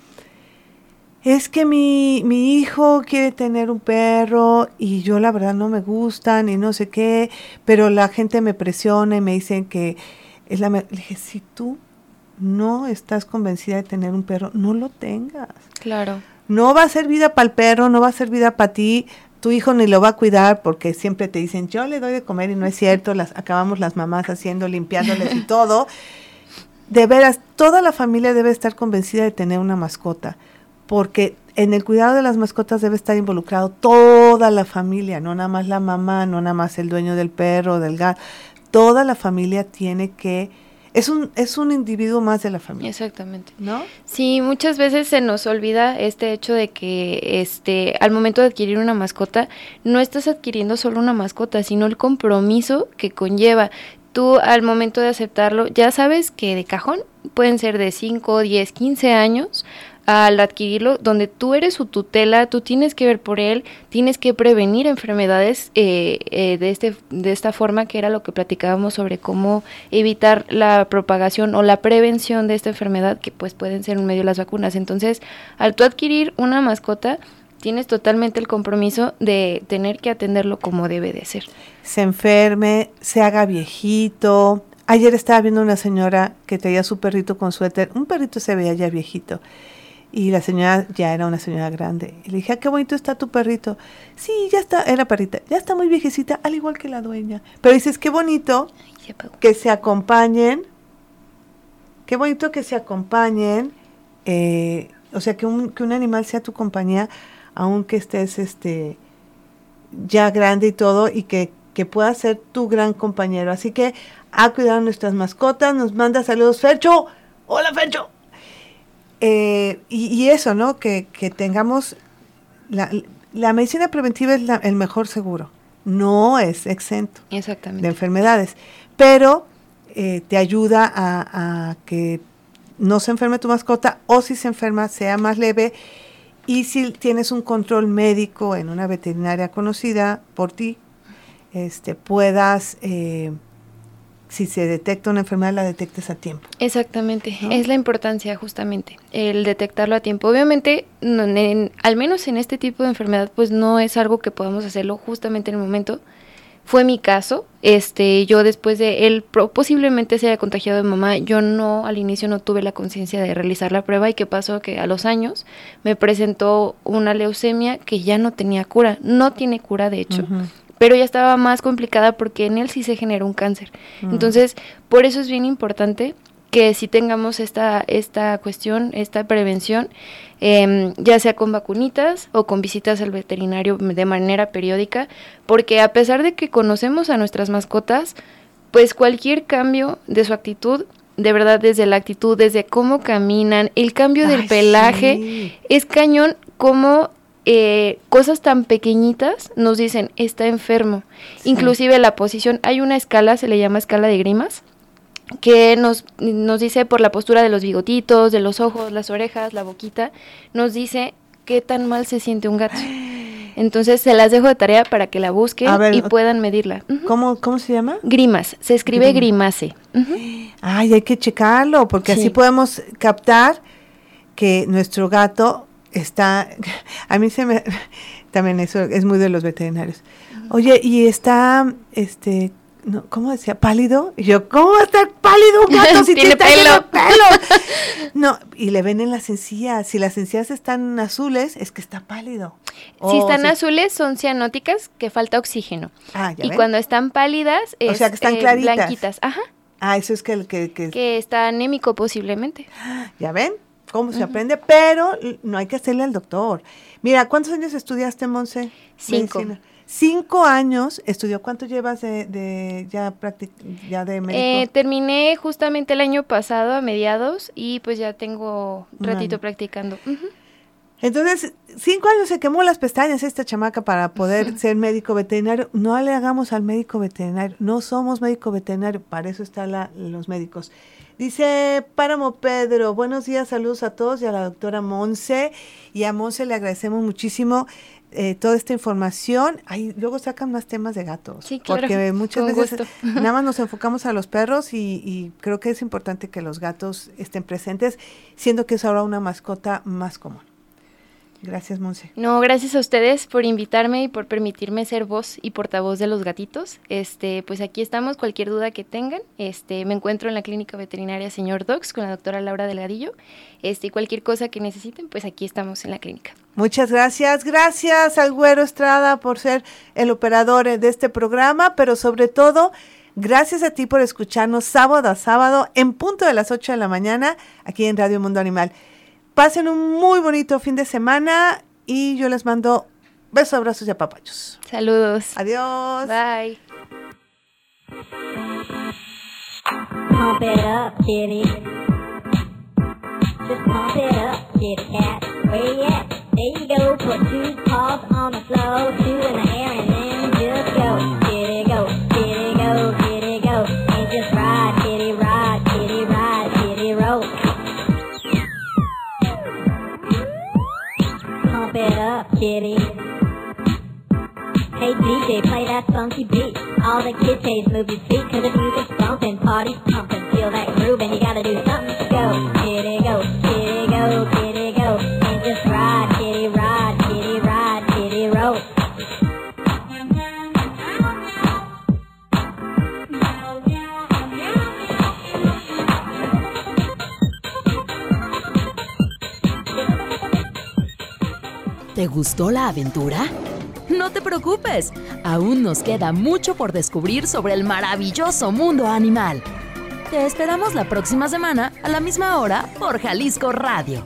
es 1.24 1.48
que 1.48 1.64
mi, 1.64 2.22
mi 2.24 2.56
hijo 2.56 3.02
quiere 3.06 3.32
tener 3.32 3.70
un 3.70 3.80
perro 3.80 4.68
y 4.78 5.02
yo 5.02 5.20
la 5.20 5.30
verdad 5.30 5.54
no 5.54 5.68
me 5.68 5.80
gustan 5.80 6.48
y 6.48 6.56
no 6.56 6.72
sé 6.72 6.88
qué, 6.88 7.30
pero 7.64 7.90
la 7.90 8.08
gente 8.08 8.40
me 8.40 8.54
presiona 8.54 9.16
y 9.16 9.20
me 9.20 9.32
dicen 9.32 9.64
que 9.64 9.96
es 10.46 10.60
la... 10.60 10.68
me-". 10.70 10.86
Le 10.90 10.96
dije, 10.96 11.16
si 11.16 11.40
tú 11.54 11.78
no 12.38 12.88
estás 12.88 13.24
convencida 13.24 13.76
de 13.76 13.82
tener 13.84 14.12
un 14.12 14.24
perro, 14.24 14.50
no 14.52 14.74
lo 14.74 14.88
tengas. 14.88 15.48
Claro. 15.80 16.20
No 16.48 16.74
va 16.74 16.82
a 16.82 16.88
ser 16.88 17.06
vida 17.06 17.34
para 17.34 17.46
el 17.46 17.52
perro, 17.52 17.88
no 17.88 18.00
va 18.00 18.08
a 18.08 18.12
ser 18.12 18.28
vida 18.28 18.56
para 18.56 18.72
ti. 18.72 19.06
Tu 19.40 19.52
hijo 19.52 19.74
ni 19.74 19.86
lo 19.86 20.00
va 20.00 20.08
a 20.08 20.16
cuidar 20.16 20.62
porque 20.62 20.92
siempre 20.92 21.28
te 21.28 21.38
dicen, 21.38 21.68
yo 21.68 21.86
le 21.86 22.00
doy 22.00 22.12
de 22.12 22.22
comer 22.22 22.50
y 22.50 22.56
no 22.56 22.66
es 22.66 22.76
cierto, 22.76 23.14
las 23.14 23.32
acabamos 23.36 23.78
las 23.78 23.96
mamás 23.96 24.28
haciendo, 24.28 24.68
limpiándoles 24.68 25.34
y 25.34 25.40
todo. 25.46 25.86
De 26.88 27.06
veras, 27.06 27.40
toda 27.56 27.80
la 27.80 27.92
familia 27.92 28.34
debe 28.34 28.50
estar 28.50 28.74
convencida 28.74 29.22
de 29.22 29.30
tener 29.30 29.58
una 29.58 29.76
mascota, 29.76 30.36
porque 30.92 31.36
en 31.56 31.72
el 31.72 31.84
cuidado 31.84 32.14
de 32.14 32.20
las 32.20 32.36
mascotas 32.36 32.82
debe 32.82 32.96
estar 32.96 33.16
involucrado 33.16 33.70
toda 33.70 34.50
la 34.50 34.66
familia, 34.66 35.20
no 35.20 35.34
nada 35.34 35.48
más 35.48 35.66
la 35.66 35.80
mamá, 35.80 36.26
no 36.26 36.42
nada 36.42 36.52
más 36.52 36.78
el 36.78 36.90
dueño 36.90 37.16
del 37.16 37.30
perro, 37.30 37.80
del 37.80 37.96
gato. 37.96 38.20
Toda 38.70 39.02
la 39.02 39.14
familia 39.14 39.64
tiene 39.64 40.10
que 40.10 40.50
es 40.92 41.08
un 41.08 41.30
es 41.34 41.56
un 41.56 41.72
individuo 41.72 42.20
más 42.20 42.42
de 42.42 42.50
la 42.50 42.58
familia, 42.58 42.90
Exactamente. 42.90 43.54
¿no? 43.58 43.80
Sí, 44.04 44.42
muchas 44.42 44.76
veces 44.76 45.08
se 45.08 45.22
nos 45.22 45.46
olvida 45.46 45.98
este 45.98 46.34
hecho 46.34 46.52
de 46.52 46.68
que 46.68 47.40
este 47.40 47.94
al 48.00 48.10
momento 48.10 48.42
de 48.42 48.48
adquirir 48.48 48.76
una 48.76 48.92
mascota 48.92 49.48
no 49.84 49.98
estás 49.98 50.28
adquiriendo 50.28 50.76
solo 50.76 51.00
una 51.00 51.14
mascota, 51.14 51.62
sino 51.62 51.86
el 51.86 51.96
compromiso 51.96 52.88
que 52.98 53.10
conlleva. 53.10 53.70
Tú 54.12 54.36
al 54.36 54.60
momento 54.60 55.00
de 55.00 55.08
aceptarlo 55.08 55.68
ya 55.68 55.90
sabes 55.90 56.30
que 56.30 56.54
de 56.54 56.64
cajón 56.64 56.98
pueden 57.32 57.58
ser 57.58 57.78
de 57.78 57.90
5, 57.92 58.40
10, 58.40 58.72
15 58.72 59.14
años 59.14 59.64
al 60.06 60.40
adquirirlo, 60.40 60.98
donde 60.98 61.28
tú 61.28 61.54
eres 61.54 61.74
su 61.74 61.86
tutela, 61.86 62.46
tú 62.46 62.60
tienes 62.60 62.94
que 62.94 63.06
ver 63.06 63.20
por 63.20 63.38
él, 63.38 63.64
tienes 63.88 64.18
que 64.18 64.34
prevenir 64.34 64.86
enfermedades 64.86 65.70
eh, 65.74 66.18
eh, 66.30 66.58
de, 66.58 66.70
este, 66.70 66.96
de 67.10 67.32
esta 67.32 67.52
forma, 67.52 67.86
que 67.86 67.98
era 67.98 68.10
lo 68.10 68.22
que 68.22 68.32
platicábamos 68.32 68.94
sobre 68.94 69.18
cómo 69.18 69.62
evitar 69.90 70.44
la 70.48 70.86
propagación 70.88 71.54
o 71.54 71.62
la 71.62 71.78
prevención 71.78 72.48
de 72.48 72.54
esta 72.54 72.70
enfermedad, 72.70 73.20
que 73.20 73.30
pues 73.30 73.54
pueden 73.54 73.84
ser 73.84 73.98
en 73.98 74.06
medio 74.06 74.22
de 74.22 74.26
las 74.26 74.38
vacunas. 74.38 74.74
Entonces, 74.74 75.22
al 75.58 75.74
tú 75.74 75.84
adquirir 75.84 76.34
una 76.36 76.60
mascota, 76.60 77.18
tienes 77.60 77.86
totalmente 77.86 78.40
el 78.40 78.48
compromiso 78.48 79.14
de 79.20 79.62
tener 79.68 79.98
que 79.98 80.10
atenderlo 80.10 80.58
como 80.58 80.88
debe 80.88 81.12
de 81.12 81.24
ser. 81.24 81.44
se 81.84 82.02
enferme, 82.02 82.90
se 83.00 83.22
haga 83.22 83.46
viejito. 83.46 84.64
Ayer 84.88 85.14
estaba 85.14 85.40
viendo 85.40 85.62
una 85.62 85.76
señora 85.76 86.34
que 86.44 86.58
traía 86.58 86.82
su 86.82 86.98
perrito 86.98 87.38
con 87.38 87.52
suéter. 87.52 87.90
Un 87.94 88.04
perrito 88.04 88.40
se 88.40 88.56
veía 88.56 88.74
ya 88.74 88.90
viejito. 88.90 89.40
Y 90.14 90.30
la 90.30 90.42
señora 90.42 90.86
ya 90.94 91.14
era 91.14 91.26
una 91.26 91.38
señora 91.38 91.70
grande. 91.70 92.14
Y 92.24 92.30
le 92.30 92.36
dije, 92.36 92.52
"Ah, 92.52 92.56
qué 92.56 92.68
bonito 92.68 92.94
está 92.94 93.14
tu 93.14 93.28
perrito. 93.28 93.78
Sí, 94.14 94.30
ya 94.52 94.58
está, 94.60 94.82
era 94.82 95.06
perrita, 95.06 95.40
ya 95.48 95.56
está 95.56 95.74
muy 95.74 95.88
viejecita, 95.88 96.38
al 96.42 96.54
igual 96.54 96.76
que 96.76 96.88
la 96.88 97.00
dueña. 97.00 97.40
Pero 97.62 97.74
dices, 97.74 97.96
qué 97.98 98.10
bonito 98.10 98.68
Ay, 99.08 99.14
que 99.40 99.54
se 99.54 99.70
acompañen. 99.70 100.66
Qué 102.06 102.16
bonito 102.16 102.50
que 102.50 102.62
se 102.62 102.76
acompañen. 102.76 103.72
eh, 104.26 104.90
o 105.14 105.20
sea, 105.20 105.36
que 105.36 105.46
un, 105.46 105.70
que 105.70 105.82
un 105.82 105.92
animal 105.92 106.24
sea 106.24 106.40
tu 106.42 106.52
compañía, 106.52 107.08
aunque 107.54 107.96
estés 107.96 108.38
este 108.38 108.96
ya 110.06 110.30
grande 110.30 110.68
y 110.68 110.72
todo, 110.72 111.08
y 111.08 111.24
que, 111.24 111.52
que 111.74 111.84
pueda 111.86 112.12
ser 112.14 112.40
tu 112.52 112.68
gran 112.68 112.92
compañero. 112.94 113.50
Así 113.52 113.72
que 113.72 113.94
a 114.30 114.50
cuidar 114.50 114.78
a 114.78 114.80
nuestras 114.80 115.12
mascotas, 115.14 115.74
nos 115.74 115.92
manda 115.94 116.22
saludos 116.22 116.60
Fercho. 116.60 117.06
Hola 117.46 117.72
Fercho. 117.74 118.08
Eh, 119.22 119.80
y, 119.88 120.06
y 120.08 120.28
eso, 120.30 120.54
¿no? 120.54 120.76
Que, 120.78 121.06
que 121.12 121.30
tengamos... 121.30 121.96
La, 122.68 122.90
la 123.32 123.52
medicina 123.54 123.88
preventiva 123.88 124.34
es 124.34 124.42
la- 124.42 124.56
el 124.56 124.74
mejor 124.74 125.06
seguro. 125.08 125.48
No 125.84 126.38
es 126.38 126.66
exento 126.66 127.22
de 127.30 127.38
Exactamente. 127.38 127.88
enfermedades, 127.88 128.56
pero 128.96 129.46
eh, 129.94 130.22
te 130.28 130.36
ayuda 130.36 130.84
a, 130.94 131.70
a 131.70 131.76
que 131.86 132.20
no 132.78 132.98
se 133.00 133.10
enferme 133.10 133.38
tu 133.38 133.48
mascota 133.48 133.98
o 134.06 134.22
si 134.22 134.36
se 134.36 134.48
enferma 134.48 134.88
sea 134.88 135.18
más 135.18 135.38
leve 135.38 135.72
y 136.46 136.64
si 136.64 136.90
tienes 136.92 137.30
un 137.32 137.42
control 137.42 137.86
médico 137.88 138.56
en 138.56 138.68
una 138.68 138.86
veterinaria 138.86 139.48
conocida 139.50 140.22
por 140.34 140.50
ti, 140.52 140.78
este, 141.52 141.94
puedas 141.94 142.76
eh, 142.82 143.32
si 144.32 144.46
se 144.46 144.66
detecta 144.66 145.10
una 145.10 145.20
enfermedad, 145.20 145.52
la 145.52 145.62
detectes 145.62 146.08
a 146.08 146.14
tiempo. 146.14 146.48
Exactamente, 146.58 147.36
es 147.50 147.68
la 147.68 147.74
importancia 147.74 148.34
justamente, 148.34 148.96
el 149.12 149.44
detectarlo 149.44 149.94
a 149.94 150.00
tiempo. 150.00 150.28
Obviamente, 150.28 150.86
no, 151.02 151.24
en- 151.24 151.70
al 151.82 151.96
menos 151.96 152.26
en 152.28 152.38
este 152.38 152.56
tipo 152.56 152.82
de 152.82 152.88
enfermedad, 152.88 153.30
pues 153.34 153.50
no 153.50 153.78
es 153.78 153.96
algo 153.98 154.18
que 154.18 154.30
podamos 154.30 154.64
hacerlo 154.64 154.96
justamente 154.96 155.50
en 155.50 155.56
el 155.58 155.62
momento. 155.62 156.00
Fue 156.64 156.84
mi 156.84 156.98
caso, 157.00 157.44
este, 157.62 158.24
yo 158.24 158.44
después 158.44 158.78
de 158.78 159.08
él 159.08 159.24
posiblemente 159.52 160.16
se 160.20 160.28
haya 160.28 160.36
contagiado 160.36 160.76
de 160.80 160.88
mamá, 160.88 161.18
yo 161.18 161.42
no, 161.42 161.86
al 161.86 161.98
inicio 161.98 162.28
no 162.28 162.38
tuve 162.38 162.62
la 162.62 162.70
conciencia 162.70 163.20
de 163.20 163.34
realizar 163.34 163.72
la 163.72 163.82
prueba 163.82 164.08
y 164.08 164.14
qué 164.14 164.26
pasó 164.26 164.62
que 164.62 164.78
a 164.78 164.86
los 164.86 165.04
años 165.04 165.44
me 165.82 165.96
presentó 165.96 166.76
una 166.84 167.14
leucemia 167.14 167.78
que 167.78 167.98
ya 168.00 168.16
no 168.16 168.30
tenía 168.30 168.64
cura, 168.64 168.96
no 169.02 169.32
tiene 169.32 169.58
cura 169.58 169.90
de 169.90 170.00
hecho, 170.02 170.24
pero 170.82 170.96
ya 170.96 171.04
estaba 171.04 171.36
más 171.36 171.62
complicada 171.62 172.10
porque 172.10 172.44
en 172.44 172.58
él 172.58 172.68
sí 172.68 172.82
se 172.82 172.96
generó 172.96 173.24
un 173.24 173.34
cáncer. 173.34 173.70
Entonces, 174.02 174.56
por 174.88 175.04
eso 175.04 175.20
es 175.20 175.28
bien 175.28 175.44
importante 175.44 176.16
que 176.50 176.74
si 176.74 176.88
tengamos 176.88 177.38
esta, 177.38 177.84
esta 177.86 178.36
cuestión, 178.38 178.90
esta 178.92 179.28
prevención, 179.28 179.90
em, 180.40 180.92
ya 180.96 181.20
sea 181.20 181.34
con 181.34 181.52
vacunitas 181.52 182.30
o 182.32 182.48
con 182.48 182.62
visitas 182.62 183.00
al 183.00 183.12
veterinario 183.12 183.76
de 183.76 184.04
manera 184.04 184.50
periódica, 184.50 185.06
porque 185.46 185.80
a 185.80 185.92
pesar 185.92 186.24
de 186.24 186.34
que 186.34 186.50
conocemos 186.50 187.10
a 187.10 187.16
nuestras 187.16 187.48
mascotas, 187.48 188.16
pues 188.72 188.92
cualquier 188.92 189.44
cambio 189.44 190.00
de 190.08 190.24
su 190.24 190.32
actitud, 190.32 190.86
de 191.16 191.32
verdad 191.32 191.60
desde 191.60 191.86
la 191.86 191.94
actitud, 191.94 192.36
desde 192.36 192.64
cómo 192.64 192.98
caminan, 192.98 193.70
el 193.76 193.92
cambio 193.92 194.26
del 194.26 194.40
Ay, 194.40 194.48
pelaje, 194.48 195.14
sí. 195.14 195.54
es 195.68 195.86
cañón 195.86 196.36
como 196.56 197.10
eh, 197.44 197.98
cosas 198.08 198.40
tan 198.40 198.64
pequeñitas 198.64 199.50
nos 199.56 199.78
dicen 199.78 200.10
está 200.16 200.46
enfermo. 200.46 201.02
Inclusive 201.44 201.98
la 201.98 202.14
posición, 202.16 202.60
hay 202.62 202.80
una 202.80 202.96
escala, 202.96 203.36
se 203.36 203.48
le 203.48 203.58
llama 203.58 203.78
escala 203.78 204.06
de 204.08 204.18
grimas, 204.18 204.62
que 205.40 205.76
nos, 205.76 206.04
nos 206.18 206.60
dice 206.60 206.84
por 206.84 207.00
la 207.00 207.10
postura 207.10 207.42
de 207.42 207.48
los 207.48 207.62
bigotitos, 207.62 208.32
de 208.32 208.40
los 208.40 208.60
ojos, 208.60 208.92
las 208.92 209.10
orejas, 209.10 209.52
la 209.54 209.62
boquita, 209.62 210.12
nos 210.52 210.72
dice 210.74 211.14
qué 211.44 211.60
tan 211.60 211.86
mal 211.86 212.06
se 212.06 212.20
siente 212.20 212.48
un 212.48 212.56
gato. 212.58 212.76
Entonces 213.56 214.00
se 214.00 214.14
las 214.14 214.30
dejo 214.30 214.46
de 214.48 214.54
tarea 214.54 214.82
para 214.84 215.08
que 215.08 215.20
la 215.20 215.30
busquen 215.30 215.76
ver, 215.78 215.94
y 215.94 216.00
puedan 216.02 216.40
medirla. 216.40 216.84
¿Cómo, 217.06 217.36
¿Cómo 217.36 217.58
se 217.58 217.74
llama? 217.74 217.98
Grimas, 218.02 218.56
se 218.60 218.74
escribe 218.74 219.12
Grima. 219.12 219.46
grimace. 219.50 219.74
Ay, 220.62 220.94
hay 220.94 221.02
que 221.02 221.18
checarlo, 221.18 221.86
porque 221.86 222.12
así 222.12 222.22
Sí. 222.22 222.30
podemos 222.30 222.82
captar 222.98 223.60
que 224.36 224.64
nuestro 224.68 225.08
gato 225.10 225.66
está, 225.92 226.48
a 227.08 227.18
mí 227.18 227.30
se 227.30 227.46
me, 227.46 227.62
también 228.30 228.60
eso 228.60 228.80
es 228.80 229.04
muy 229.04 229.18
de 229.18 229.28
los 229.28 229.42
veterinarios. 229.42 230.02
Oye, 230.50 230.80
y 230.82 231.06
está, 231.06 231.72
este, 231.92 232.50
no, 232.84 233.04
¿cómo 233.08 233.30
decía? 233.30 233.54
¿Pálido? 233.60 234.12
Y 234.16 234.24
yo, 234.24 234.48
¿cómo 234.48 234.72
va 234.72 234.80
a 234.80 234.84
estar 234.84 235.08
pálido 235.10 235.66
un 235.68 235.74
gato 235.74 236.04
si 236.04 236.14
Tiene 236.14 236.36
pelo. 236.36 236.90
pelo? 236.90 237.24
No, 238.14 238.38
y 238.56 238.70
le 238.70 238.82
ven 238.82 239.00
en 239.00 239.10
las 239.10 239.30
encías. 239.30 239.86
Si 239.86 239.98
las 239.98 240.18
encías 240.18 240.50
están 240.50 240.98
azules, 240.98 241.56
es 241.56 241.72
que 241.72 241.80
está 241.80 242.00
pálido. 242.00 242.54
Si 242.66 242.82
Oh, 243.00 243.20
están 243.20 243.42
sí. 243.42 243.46
azules 243.46 243.92
son 243.92 244.16
cianóticas 244.16 244.90
que 244.98 245.10
falta 245.10 245.38
oxígeno. 245.38 245.90
Ah, 246.12 246.32
ya 246.36 246.44
Y 246.44 246.48
ven. 246.48 246.56
cuando 246.56 246.76
están 246.78 247.10
pálidas 247.10 247.76
es 247.78 247.92
O 247.92 247.94
sea, 247.94 248.08
que 248.10 248.14
están 248.16 248.34
eh, 248.34 248.38
claritas. 248.40 248.74
blanquitas. 248.76 249.18
Ajá. 249.22 249.40
Ah, 249.80 249.96
eso 249.96 250.12
es 250.12 250.22
que, 250.22 250.32
el 250.32 250.46
que, 250.46 250.70
que, 250.72 250.90
Que 250.90 251.18
está 251.18 251.48
anémico 251.48 251.94
posiblemente. 251.94 252.66
¿Ya 253.18 253.32
ven? 253.32 253.52
¿Cómo 253.92 254.10
se 254.12 254.22
aprende? 254.22 254.56
Pero 254.56 255.18
no 255.42 255.58
hay 255.58 255.66
que 255.66 255.76
hacerle 255.76 256.02
al 256.02 256.12
doctor. 256.12 256.62
Mira, 257.02 257.28
¿cuántos 257.28 257.52
años 257.52 257.74
estudiaste, 257.74 258.26
Monse? 258.26 258.72
Cinco. 258.96 259.38
Medicina. 259.38 259.60
Cinco 259.84 260.44
años 260.44 261.02
estudió. 261.04 261.42
¿Cuánto 261.42 261.66
llevas 261.66 262.00
de, 262.00 262.24
de 262.24 262.86
ya 262.90 263.12
ya 263.90 264.06
de 264.06 264.20
médico? 264.22 264.42
Eh, 264.42 264.68
terminé 264.72 265.36
justamente 265.36 265.92
el 265.92 266.00
año 266.00 266.22
pasado 266.22 266.72
a 266.72 266.80
mediados 266.80 267.52
y 267.54 267.80
pues 267.80 267.98
ya 267.98 268.14
tengo 268.14 268.86
Un 268.98 269.06
ratito 269.06 269.38
practicando. 269.38 269.98
Entonces, 271.02 271.52
cinco 271.76 272.08
años 272.08 272.28
se 272.28 272.40
quemó 272.40 272.62
las 272.62 272.78
pestañas 272.78 273.22
esta 273.22 273.44
chamaca 273.44 273.82
para 273.82 274.14
poder 274.14 274.56
ser 274.58 274.76
médico 274.76 275.12
veterinario. 275.12 275.68
No 275.74 276.00
le 276.00 276.14
hagamos 276.14 276.54
al 276.54 276.62
médico 276.62 276.98
veterinario. 276.98 277.56
No 277.58 277.82
somos 277.82 278.22
médico 278.22 278.52
veterinario. 278.52 279.02
Para 279.02 279.28
eso 279.28 279.42
están 279.42 279.72
los 279.96 280.28
médicos. 280.28 280.72
Dice 281.18 281.84
Páramo 281.94 282.36
Pedro, 282.36 282.94
buenos 282.94 283.26
días, 283.26 283.48
saludos 283.48 283.82
a 283.82 283.90
todos 283.90 284.22
y 284.22 284.26
a 284.26 284.32
la 284.32 284.44
doctora 284.44 284.80
Monse. 284.80 285.52
Y 285.92 286.04
a 286.04 286.12
Monse 286.12 286.46
le 286.46 286.54
agradecemos 286.54 287.04
muchísimo 287.04 287.66
eh, 288.12 288.34
toda 288.34 288.56
esta 288.56 288.72
información. 288.72 289.60
Ay, 289.66 289.94
luego 289.98 290.18
sacan 290.18 290.52
más 290.52 290.66
temas 290.66 290.94
de 290.94 291.04
gatos. 291.04 291.44
Sí, 291.44 291.60
claro, 291.60 291.82
Porque 291.82 292.12
muchas 292.12 292.46
veces 292.46 292.78
gusto. 292.78 292.86
nada 293.02 293.32
más 293.32 293.44
nos 293.44 293.58
enfocamos 293.58 294.06
a 294.06 294.12
los 294.12 294.26
perros 294.26 294.72
y, 294.72 295.02
y 295.04 295.32
creo 295.40 295.60
que 295.60 295.70
es 295.70 295.82
importante 295.82 296.30
que 296.30 296.40
los 296.40 296.60
gatos 296.60 297.10
estén 297.18 297.42
presentes, 297.42 297.98
siendo 298.36 298.66
que 298.66 298.76
es 298.76 298.84
ahora 298.84 299.02
una 299.02 299.20
mascota 299.20 299.82
más 299.84 300.18
común. 300.18 300.51
Gracias, 301.42 301.80
Monse. 301.80 302.12
No, 302.14 302.38
gracias 302.38 302.76
a 302.76 302.78
ustedes 302.78 303.26
por 303.26 303.44
invitarme 303.44 304.04
y 304.04 304.08
por 304.08 304.26
permitirme 304.26 304.84
ser 304.84 305.04
voz 305.04 305.38
y 305.42 305.50
portavoz 305.50 305.98
de 305.98 306.06
los 306.06 306.22
gatitos. 306.22 306.78
Este, 306.88 307.42
pues 307.42 307.60
aquí 307.60 307.82
estamos, 307.82 308.16
cualquier 308.16 308.48
duda 308.48 308.70
que 308.70 308.84
tengan. 308.84 309.22
Este, 309.38 309.84
me 309.84 309.94
encuentro 309.94 310.28
en 310.28 310.36
la 310.36 310.42
clínica 310.42 310.76
veterinaria 310.76 311.30
Señor 311.30 311.66
Docs 311.66 311.92
con 311.92 312.04
la 312.04 312.10
doctora 312.10 312.40
Laura 312.40 312.68
Delgadillo. 312.68 313.12
Este, 313.62 313.88
y 313.88 313.90
cualquier 313.90 314.22
cosa 314.22 314.48
que 314.50 314.60
necesiten, 314.60 315.08
pues 315.08 315.24
aquí 315.24 315.44
estamos 315.44 315.84
en 315.84 315.90
la 315.90 315.98
clínica. 315.98 316.32
Muchas 316.54 316.92
gracias. 316.92 317.42
Gracias 317.42 318.18
al 318.18 318.32
Güero 318.32 318.62
Estrada 318.62 319.18
por 319.18 319.40
ser 319.40 319.64
el 319.96 320.12
operador 320.12 320.78
de 320.78 320.88
este 320.88 321.08
programa, 321.08 321.74
pero 321.74 321.96
sobre 321.96 322.28
todo, 322.28 322.70
gracias 323.16 323.64
a 323.64 323.70
ti 323.70 323.86
por 323.86 324.00
escucharnos 324.00 324.64
sábado 324.64 325.08
a 325.08 325.16
sábado 325.16 325.68
en 325.74 325.92
punto 325.92 326.24
de 326.24 326.34
las 326.34 326.52
8 326.52 326.70
de 326.70 326.78
la 326.78 326.86
mañana 326.86 327.36
aquí 327.64 327.86
en 327.86 327.96
Radio 327.96 328.20
Mundo 328.20 328.38
Animal. 328.38 328.70
Pasen 329.34 329.66
un 329.66 329.92
muy 329.92 330.20
bonito 330.20 330.60
fin 330.60 330.76
de 330.76 330.84
semana 330.84 331.62
y 331.86 332.16
yo 332.16 332.28
les 332.28 332.44
mando 332.44 332.86
besos, 333.30 333.54
abrazos 333.54 333.88
y 333.88 333.90
apapachos. 333.90 334.60
Saludos. 334.70 335.36
Adiós. 335.36 336.06
Bye. 336.06 336.58
Pump 340.10 340.42
it 340.42 340.58
up, 340.58 340.98
kitty. 341.04 341.42
Just 343.48 343.64
pump 343.64 343.96
it 343.96 344.14
up, 344.14 344.52
kitty 344.52 344.76
cat. 344.92 345.24
Where 345.46 345.74
you 345.74 345.82
at? 345.82 346.08
There 346.32 346.60
you 346.60 346.66
go. 346.68 346.96
Put 346.96 347.20
two 347.30 347.56
paws 347.64 348.00
on 348.10 348.32
the 348.32 348.40
floor, 348.42 348.92
two 348.98 349.20
and 349.20 349.36
then 349.38 349.51
it. 362.42 362.78
Hey 364.82 364.94
DJ, 364.98 365.42
play 365.46 365.64
that 365.66 365.86
funky 365.92 366.24
beat. 366.24 366.56
All 366.82 367.00
the 367.02 367.12
kids 367.22 367.44
is 367.46 367.68
move 367.70 367.88
your 367.88 368.00
feet, 368.10 368.26
cause 368.30 368.42
the 368.42 368.50
music's 368.50 368.98
bumping, 368.98 369.38
party's 369.38 369.78
pumping. 369.86 370.28
Feel 370.32 370.50
that 370.50 370.74
groove 370.74 371.00
and 371.00 371.14
you 371.14 371.20
gotta 371.20 371.42
do 371.44 371.54
something. 371.64 372.08
Go, 372.10 372.50
kitty, 372.58 372.98
go, 373.04 373.22
¿Te 392.02 392.08
gustó 392.08 392.50
la 392.50 392.66
aventura? 392.66 393.30
No 393.88 394.10
te 394.10 394.20
preocupes, 394.20 394.92
aún 395.22 395.62
nos 395.62 395.84
queda 395.84 396.10
mucho 396.10 396.56
por 396.56 396.72
descubrir 396.72 397.28
sobre 397.28 397.54
el 397.54 397.62
maravilloso 397.62 398.50
mundo 398.50 398.88
animal. 398.88 399.40
Te 400.10 400.26
esperamos 400.26 400.74
la 400.74 400.88
próxima 400.88 401.28
semana 401.28 401.72
a 401.80 401.88
la 401.88 402.00
misma 402.00 402.40
hora 402.40 402.68
por 402.80 402.98
Jalisco 402.98 403.52
Radio. 403.52 404.04